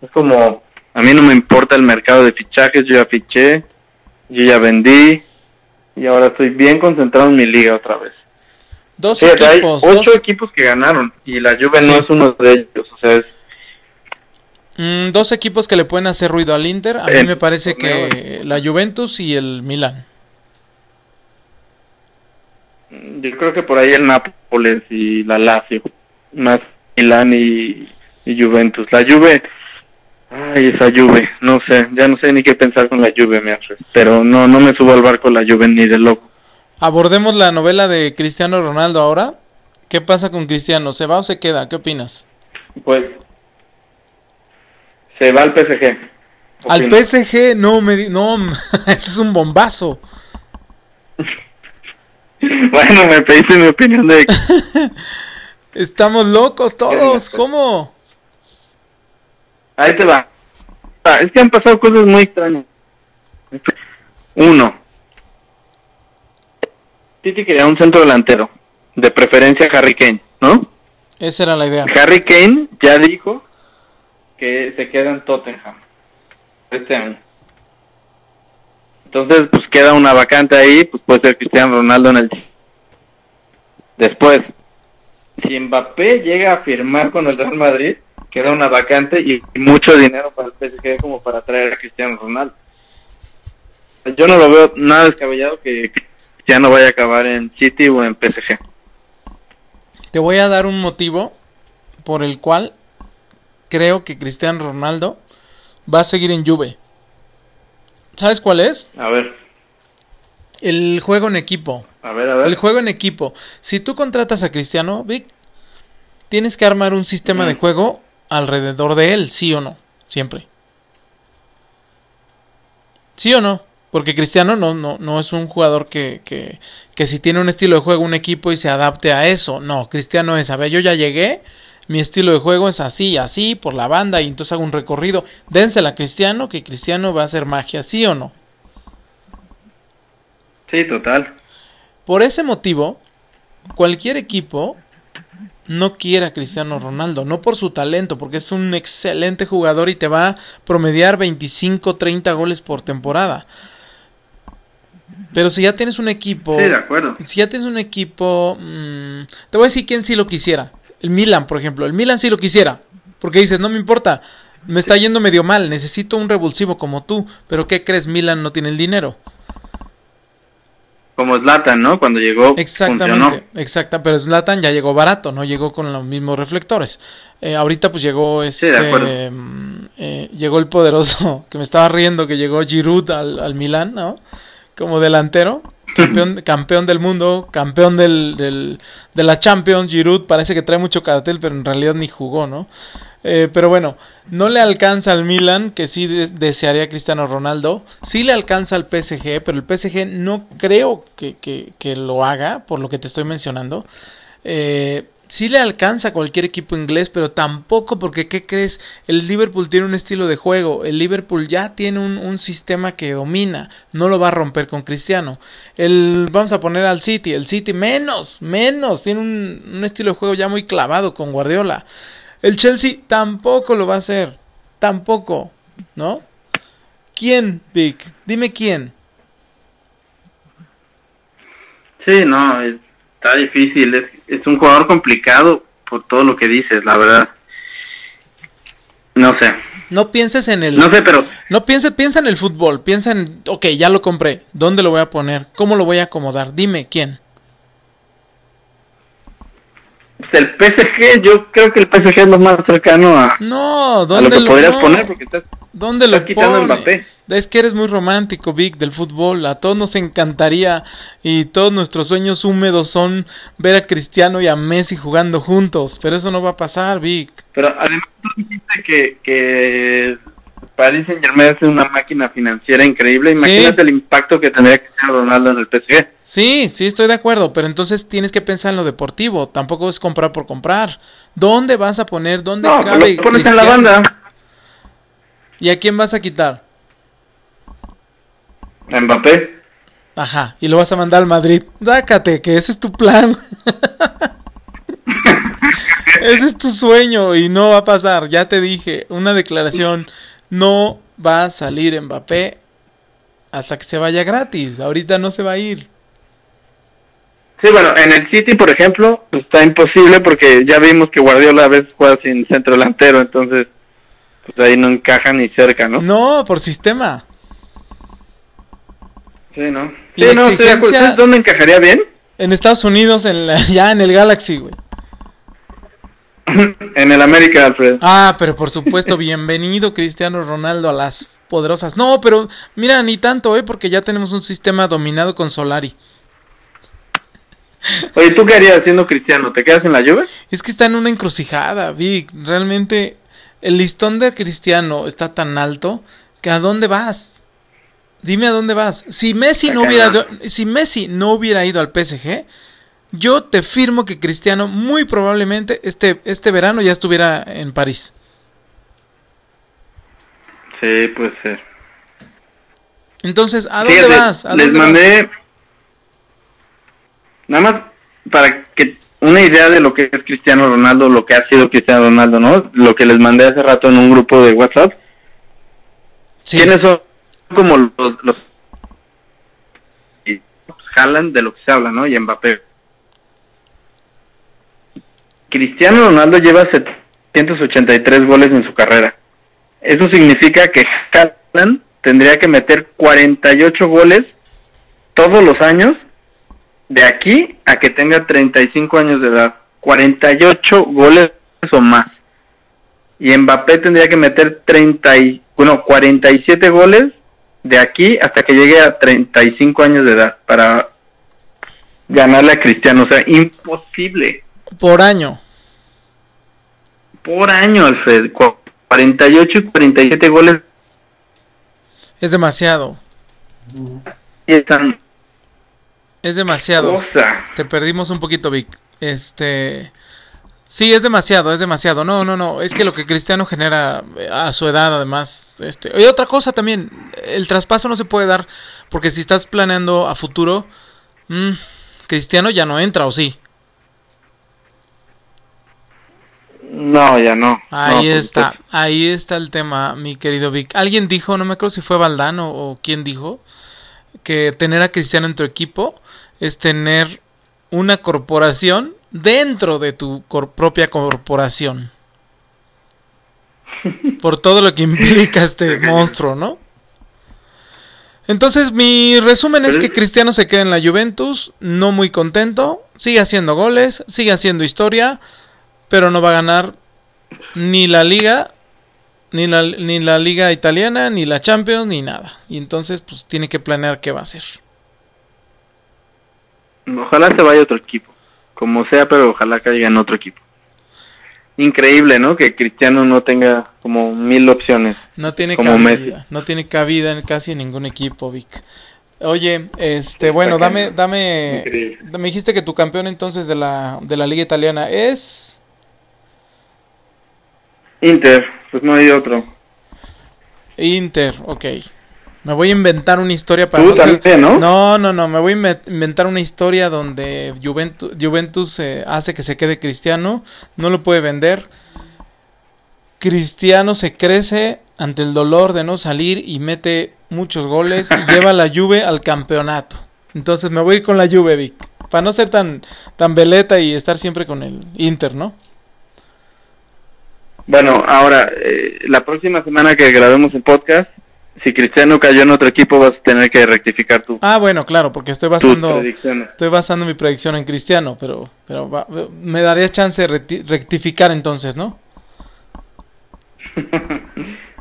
[0.00, 0.62] Es como
[0.96, 3.62] a mí no me importa el mercado de fichajes, yo ya fiché,
[4.28, 5.22] yo ya vendí
[5.94, 8.12] y ahora estoy bien concentrado en mi liga otra vez.
[8.96, 12.86] Dos equipos, hay ocho equipos que ganaron y la Juve no es uno de ellos,
[12.92, 13.26] o sea, es
[14.78, 16.98] Mm, dos equipos que le pueden hacer ruido al Inter.
[16.98, 20.04] A mí me parece que la Juventus y el Milan.
[22.90, 25.82] Yo creo que por ahí el Nápoles y la Lazio.
[26.34, 26.58] Más
[26.96, 27.88] Milan y,
[28.26, 28.86] Juventus.
[28.90, 29.42] La Juve.
[30.30, 31.28] Ay, esa Juve.
[31.40, 31.88] No sé.
[31.92, 33.76] Ya no sé ni qué pensar con la Juve, me hace.
[33.92, 36.28] Pero no, no me subo al barco la Juve ni de loco.
[36.80, 39.34] Abordemos la novela de Cristiano Ronaldo ahora.
[39.88, 40.92] ¿Qué pasa con Cristiano?
[40.92, 41.68] ¿Se va o se queda?
[41.68, 42.26] ¿Qué opinas?
[42.84, 43.04] Pues
[45.18, 45.96] se va al PSG.
[46.68, 48.50] Al PSG, no, me no,
[48.86, 50.00] eso es un bombazo.
[52.40, 54.26] bueno, me pediste mi opinión de...
[55.74, 57.92] Estamos locos todos, ¿cómo?
[59.76, 60.26] Ahí te va.
[61.04, 62.64] Ah, es que han pasado cosas muy extrañas.
[64.34, 64.74] Uno.
[67.22, 68.48] Titi quería un centro delantero,
[68.94, 70.68] de preferencia Harry Kane, ¿no?
[71.18, 71.84] Esa era la idea.
[72.00, 73.44] Harry Kane ya dijo
[74.36, 75.76] que se queda en Tottenham
[76.70, 77.18] este año.
[79.06, 82.30] Entonces, pues queda una vacante ahí, pues puede ser Cristiano Ronaldo en el
[83.96, 84.40] Después,
[85.42, 87.96] si Mbappé llega a firmar con el Real Madrid,
[88.36, 92.52] queda una vacante y, mucho dinero para el PSG como para traer a Cristiano Ronaldo.
[94.04, 95.90] Yo no lo veo nada descabellado que
[96.34, 98.58] Cristiano vaya a acabar en City o en PSG.
[100.10, 101.32] Te voy a dar un motivo
[102.04, 102.74] por el cual
[103.70, 105.18] creo que Cristiano Ronaldo
[105.92, 106.76] va a seguir en Juve.
[108.16, 108.90] ¿Sabes cuál es?
[108.98, 109.34] A ver.
[110.60, 111.86] El juego en equipo.
[112.02, 112.46] A ver, a ver.
[112.48, 113.32] El juego en equipo.
[113.62, 115.26] Si tú contratas a Cristiano, Vic,
[116.28, 120.46] tienes que armar un sistema de juego alrededor de él, sí o no, siempre.
[123.16, 123.62] ¿Sí o no?
[123.90, 126.60] Porque Cristiano no, no, no es un jugador que, que,
[126.94, 129.60] que si tiene un estilo de juego, un equipo y se adapte a eso.
[129.60, 131.42] No, Cristiano es, a ver, yo ya llegué,
[131.88, 135.24] mi estilo de juego es así, así, por la banda, y entonces hago un recorrido.
[135.48, 138.32] Dénsela a Cristiano, que Cristiano va a hacer magia, ¿sí o no?
[140.70, 141.34] Sí, total.
[142.04, 143.00] Por ese motivo,
[143.76, 144.76] cualquier equipo
[145.68, 149.94] no quiere a Cristiano Ronaldo, no por su talento, porque es un excelente jugador y
[149.94, 153.46] te va a promediar 25, 30 goles por temporada.
[155.32, 156.58] Pero si ya tienes un equipo.
[156.58, 157.16] Sí, de acuerdo.
[157.24, 158.56] Si ya tienes un equipo.
[158.58, 160.72] Mmm, te voy a decir quién sí lo quisiera.
[161.00, 161.86] El Milan, por ejemplo.
[161.86, 162.80] El Milan sí lo quisiera.
[163.18, 164.22] Porque dices, no me importa.
[164.66, 165.68] Me está yendo medio mal.
[165.68, 167.26] Necesito un revulsivo como tú.
[167.48, 168.06] Pero ¿qué crees?
[168.06, 169.16] Milan no tiene el dinero.
[171.16, 171.98] Como Zlatan, ¿no?
[171.98, 172.54] Cuando llegó.
[172.56, 173.44] Exactamente.
[173.54, 174.02] Exacta.
[174.02, 175.32] Pero Zlatan ya llegó barato.
[175.32, 177.00] No llegó con los mismos reflectores.
[177.40, 178.66] Eh, ahorita pues llegó este.
[178.66, 179.06] Sí, de acuerdo.
[179.08, 181.46] eh, llegó el poderoso.
[181.50, 182.26] Que me estaba riendo.
[182.26, 184.16] Que llegó Giroud al, al Milan, ¿no?
[184.76, 185.62] Como delantero
[186.44, 188.78] campeón, del mundo, campeón del, del,
[189.14, 192.66] de la Champions, Giroud parece que trae mucho cartel, pero en realidad ni jugó, ¿no?
[193.24, 193.96] Eh, pero bueno,
[194.30, 199.42] no le alcanza al Milan, que sí desearía Cristiano Ronaldo, sí le alcanza al PSG,
[199.44, 203.24] pero el PSG no creo que, que, que lo haga, por lo que te estoy
[203.24, 203.84] mencionando.
[204.44, 208.80] Eh, sí le alcanza a cualquier equipo inglés, pero tampoco porque, ¿qué crees?
[209.06, 213.12] El Liverpool tiene un estilo de juego, el Liverpool ya tiene un, un, sistema que
[213.12, 215.38] domina, no lo va a romper con Cristiano.
[215.76, 220.18] El, vamos a poner al City, el City menos, menos, tiene un, un estilo de
[220.18, 221.84] juego ya muy clavado con Guardiola.
[222.42, 224.38] El Chelsea tampoco lo va a hacer,
[224.78, 225.50] tampoco,
[225.94, 226.22] ¿no?
[227.14, 228.12] ¿Quién, Vic?
[228.26, 228.92] Dime quién.
[232.06, 232.76] Sí, no, es,
[233.20, 237.28] está difícil, es, es un jugador complicado por todo lo que dices, la verdad.
[239.14, 239.50] No sé.
[239.88, 240.76] No pienses en el.
[240.76, 241.24] No sé, pero.
[241.48, 242.82] No pienses, piensa en el fútbol.
[242.82, 243.42] Piensa en.
[243.48, 244.42] Ok, ya lo compré.
[244.52, 245.46] ¿Dónde lo voy a poner?
[245.56, 246.54] ¿Cómo lo voy a acomodar?
[246.54, 247.20] Dime, ¿quién?
[250.18, 253.36] Pues el PSG, yo creo que el PSG es lo más cercano a.
[253.40, 254.80] No, ¿dónde a lo que lo podrías no.
[254.80, 255.06] poner?
[255.06, 255.42] Porque estás,
[255.74, 257.22] ¿Dónde estás lo quitando pones?
[257.26, 257.36] Mbappé.
[257.36, 259.44] Es que eres muy romántico, Vic, del fútbol.
[259.44, 260.84] A todos nos encantaría
[261.22, 263.26] y todos nuestros sueños húmedos son
[263.58, 265.98] ver a Cristiano y a Messi jugando juntos.
[266.00, 267.30] Pero eso no va a pasar, Vic.
[267.52, 270.18] Pero además tú dijiste que, que
[270.76, 273.32] Paris Saint Germain es una máquina financiera increíble.
[273.32, 276.06] Imagínate el impacto que tendría Cristiano Ronaldo en el PSG.
[276.22, 279.48] Sí, sí, estoy de acuerdo, pero entonces tienes que pensar en lo deportivo.
[279.48, 281.00] Tampoco es comprar por comprar.
[281.34, 282.42] ¿Dónde vas a poner?
[282.42, 284.02] ¿Dónde No, cabe lo pones en la banda.
[285.58, 286.62] ¿Y a quién vas a quitar?
[288.92, 289.56] A Mbappé.
[290.14, 291.62] Ajá, y lo vas a mandar al Madrid.
[291.80, 293.36] Dácate, que ese es tu plan.
[296.20, 298.28] ese es tu sueño y no va a pasar.
[298.28, 300.06] Ya te dije, una declaración.
[300.50, 302.58] No va a salir Mbappé
[303.50, 304.80] hasta que se vaya gratis.
[304.80, 305.88] Ahorita no se va a ir.
[307.62, 311.68] Sí, bueno, en el City, por ejemplo, está imposible porque ya vimos que Guardiola a
[311.68, 313.66] veces juega sin centro delantero, entonces
[314.44, 316.00] pues ahí no encaja ni cerca, ¿no?
[316.02, 317.24] No, por sistema.
[319.54, 319.90] Sí, ¿no?
[320.16, 320.76] Sí, no, estoy de acuerdo.
[320.88, 322.00] exigencia- ¿Sabes dónde encajaría bien?
[322.38, 324.74] En Estados Unidos, en la- ya en el Galaxy, güey.
[326.94, 327.98] en el América, Alfred.
[328.00, 331.96] Ah, pero por supuesto, bienvenido Cristiano Ronaldo a las poderosas.
[331.96, 333.62] No, pero mira, ni tanto, ¿eh?
[333.62, 335.94] Porque ya tenemos un sistema dominado con Solari.
[338.14, 339.52] Oye, ¿tú qué harías siendo cristiano?
[339.52, 340.26] ¿Te quedas en la Juve?
[340.50, 342.30] Es que está en una encrucijada, Vic.
[342.34, 343.16] Realmente
[343.62, 346.02] el listón de Cristiano está tan alto
[346.40, 347.40] que ¿a dónde vas?
[348.22, 349.04] Dime a dónde vas.
[349.08, 352.44] Si Messi no hubiera si Messi no hubiera ido al PSG,
[353.12, 358.14] yo te firmo que Cristiano muy probablemente este este verano ya estuviera en París.
[360.80, 361.60] Sí, puede ser.
[363.22, 364.44] Entonces, ¿a dónde vas?
[364.44, 364.92] ¿A les dónde vas?
[364.92, 365.30] mandé...
[367.48, 367.82] Nada más
[368.30, 372.04] para que una idea de lo que es Cristiano Ronaldo, lo que ha sido Cristiano
[372.04, 372.70] Ronaldo, ¿no?
[372.74, 374.92] Lo que les mandé hace rato en un grupo de WhatsApp.
[376.42, 376.58] Sí.
[376.58, 377.00] ¿Quiénes son
[377.54, 378.36] como los, los
[380.96, 382.06] Haaland de lo que se habla, ¿no?
[382.06, 382.62] Y Mbappé.
[385.56, 389.14] Cristiano Ronaldo lleva 783 goles en su carrera.
[389.80, 390.82] Eso significa que
[391.12, 394.20] Haaland tendría que meter 48 goles
[395.14, 395.92] todos los años
[396.90, 399.54] de aquí a que tenga 35 años de edad.
[399.80, 401.28] 48 goles
[401.72, 402.04] o más.
[403.18, 407.04] Y Mbappé tendría que meter 30 y, bueno, 47 goles
[407.62, 410.90] de aquí hasta que llegue a 35 años de edad para
[412.08, 413.04] ganarle a Cristiano.
[413.04, 414.44] O sea, imposible.
[414.78, 415.40] Por año.
[417.26, 418.30] Por año, Alfred.
[418.88, 420.56] 48 y 47 goles.
[422.20, 422.96] Es demasiado.
[424.46, 424.98] Y están
[426.22, 426.94] Es demasiado.
[427.56, 428.68] Te perdimos un poquito, Vic.
[429.00, 429.92] Este.
[430.68, 432.04] Sí, es demasiado, es demasiado.
[432.04, 432.62] No, no, no.
[432.62, 435.56] Es que lo que Cristiano genera eh, a su edad, además.
[435.58, 435.90] Este.
[436.00, 436.90] Y otra cosa también.
[437.24, 438.46] El traspaso no se puede dar.
[438.88, 440.64] Porque si estás planeando a futuro.
[441.28, 441.50] mm,
[442.06, 443.36] Cristiano ya no entra, ¿o sí?
[446.78, 447.60] No, ya no.
[447.70, 448.54] Ahí No, pues, está.
[448.70, 450.74] Ahí está el tema, mi querido Vic.
[450.76, 453.40] Alguien dijo, no me acuerdo si fue Valdano o quién dijo.
[454.22, 456.00] Que tener a Cristiano en tu equipo
[456.40, 457.20] es tener
[457.70, 461.90] una corporación dentro de tu cor- propia corporación.
[464.20, 466.58] Por todo lo que implica este monstruo, ¿no?
[468.28, 473.20] Entonces, mi resumen es que Cristiano se queda en la Juventus, no muy contento, sigue
[473.20, 475.20] haciendo goles, sigue haciendo historia,
[475.88, 476.74] pero no va a ganar
[477.54, 478.50] ni la liga,
[479.32, 482.40] ni la, ni la liga italiana, ni la Champions, ni nada.
[482.48, 484.42] Y entonces, pues tiene que planear qué va a hacer.
[486.86, 488.12] Ojalá se vaya otro equipo.
[488.54, 490.40] Como sea, pero ojalá caiga en otro equipo.
[491.58, 492.36] Increíble, ¿no?
[492.36, 494.96] Que Cristiano no tenga como mil opciones.
[495.16, 496.26] No tiene Como cabida, Messi.
[496.30, 498.62] no tiene cabida en casi ningún equipo, Vic.
[499.20, 502.18] Oye, este, bueno, dame, dame, Increíble.
[502.18, 505.62] me dijiste que tu campeón entonces de la, de la liga italiana es
[508.00, 509.44] Inter, pues no hay otro.
[510.76, 511.64] Inter, ok.
[512.44, 514.58] Me voy a inventar una historia para Tú no ser- ¿no?
[514.58, 519.34] No, no, no, me voy a inve- inventar una historia donde Juventus, Juventus eh, hace
[519.34, 520.44] que se quede Cristiano,
[520.76, 521.68] no lo puede vender.
[523.18, 528.50] Cristiano se crece ante el dolor de no salir y mete muchos goles y lleva
[528.50, 529.96] a la Juve al campeonato.
[530.34, 531.74] Entonces me voy a ir con la Juve, Vic,
[532.10, 532.82] para no ser tan
[533.16, 535.54] tan veleta y estar siempre con el Inter, ¿no?
[537.66, 541.10] Bueno, ahora, eh, la próxima semana que grabemos el podcast,
[541.64, 545.10] si Cristiano cayó en otro equipo, vas a tener que rectificar tu, Ah, bueno, claro,
[545.10, 546.00] porque estoy basando.
[546.02, 549.06] Estoy basando mi predicción en Cristiano, pero, pero va-
[549.42, 551.98] me daría chance de recti- rectificar entonces, ¿no?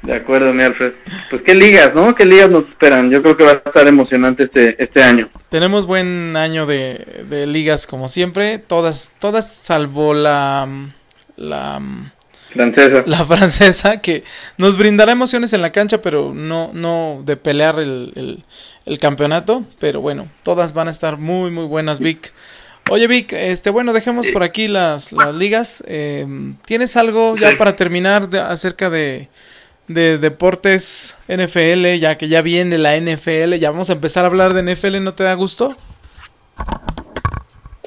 [0.03, 0.93] De acuerdo, mi Alfred.
[1.31, 2.13] Pues qué ligas, ¿no?
[2.13, 3.09] ¿Qué ligas nos esperan?
[3.09, 5.29] Yo creo que va a estar emocionante este, este año.
[5.49, 10.67] Tenemos buen año de, de ligas como siempre, todas, todas salvo la,
[11.37, 11.81] la,
[12.55, 13.03] Francesa.
[13.05, 14.23] la francesa que
[14.57, 18.43] nos brindará emociones en la cancha, pero no, no de pelear el, el,
[18.85, 22.33] el campeonato, pero bueno, todas van a estar muy, muy buenas, Vic.
[22.89, 25.83] Oye, Vic, este, bueno, dejemos por aquí las, las ligas.
[25.87, 26.25] Eh,
[26.65, 29.27] ¿Tienes algo ya para terminar de- acerca de,
[29.87, 34.53] de deportes NFL, ya que ya viene la NFL, ya vamos a empezar a hablar
[34.53, 35.75] de NFL, ¿no te da gusto?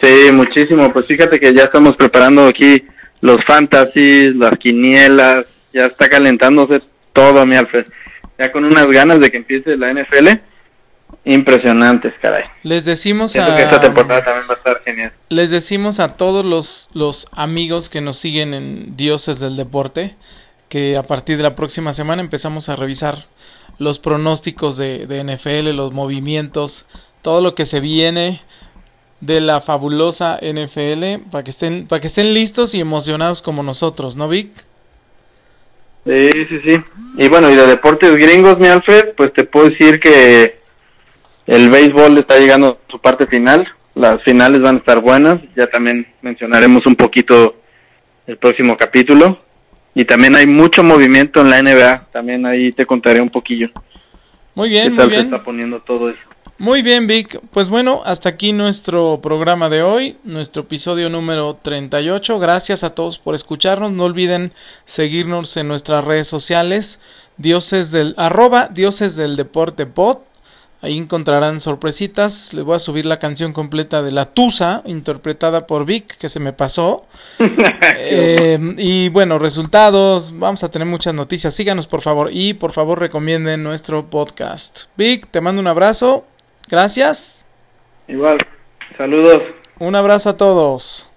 [0.02, 0.92] Sí, muchísimo.
[0.92, 2.82] Pues fíjate que ya estamos preparando aquí
[3.20, 6.80] los fantasies, las quinielas, ya está calentándose
[7.12, 7.86] todo, mi Alfred.
[8.38, 10.28] Ya con unas ganas de que empiece la NFL.
[11.24, 12.44] Impresionantes, caray.
[12.62, 15.12] Les decimos Siento que esta a, temporada también va a estar genial.
[15.28, 20.16] les decimos a todos los, los amigos que nos siguen en Dioses del Deporte
[20.68, 23.16] que a partir de la próxima semana empezamos a revisar
[23.78, 26.86] los pronósticos de, de NFL, los movimientos,
[27.22, 28.40] todo lo que se viene
[29.20, 34.16] de la fabulosa NFL para que estén para que estén listos y emocionados como nosotros,
[34.16, 34.50] ¿no, Vic?
[36.04, 36.74] Sí, sí, sí.
[37.18, 40.58] Y bueno, y de deportes gringos, mi Alfred, pues te puedo decir que
[41.46, 43.66] el béisbol está llegando a su parte final.
[43.94, 45.40] Las finales van a estar buenas.
[45.56, 47.56] Ya también mencionaremos un poquito
[48.26, 49.38] el próximo capítulo.
[49.94, 52.06] Y también hay mucho movimiento en la NBA.
[52.12, 53.68] También ahí te contaré un poquillo.
[54.54, 55.20] Muy ¿Qué bien, muy bien.
[55.22, 56.20] está poniendo todo eso?
[56.60, 57.40] Muy bien, Vic.
[57.52, 62.40] Pues bueno, hasta aquí nuestro programa de hoy, nuestro episodio número 38.
[62.40, 63.92] Gracias a todos por escucharnos.
[63.92, 64.52] No olviden
[64.84, 66.98] seguirnos en nuestras redes sociales,
[67.36, 70.18] dioses del arroba dioses del deporte pod.
[70.82, 72.52] Ahí encontrarán sorpresitas.
[72.52, 76.40] Les voy a subir la canción completa de La Tusa, interpretada por Vic, que se
[76.40, 77.06] me pasó.
[78.00, 80.36] Eh, y bueno, resultados.
[80.38, 81.54] Vamos a tener muchas noticias.
[81.54, 84.84] Síganos por favor y por favor recomienden nuestro podcast.
[84.96, 86.24] Vic, te mando un abrazo.
[86.68, 87.46] Gracias.
[88.06, 88.38] Igual.
[88.96, 89.40] Saludos.
[89.78, 91.07] Un abrazo a todos.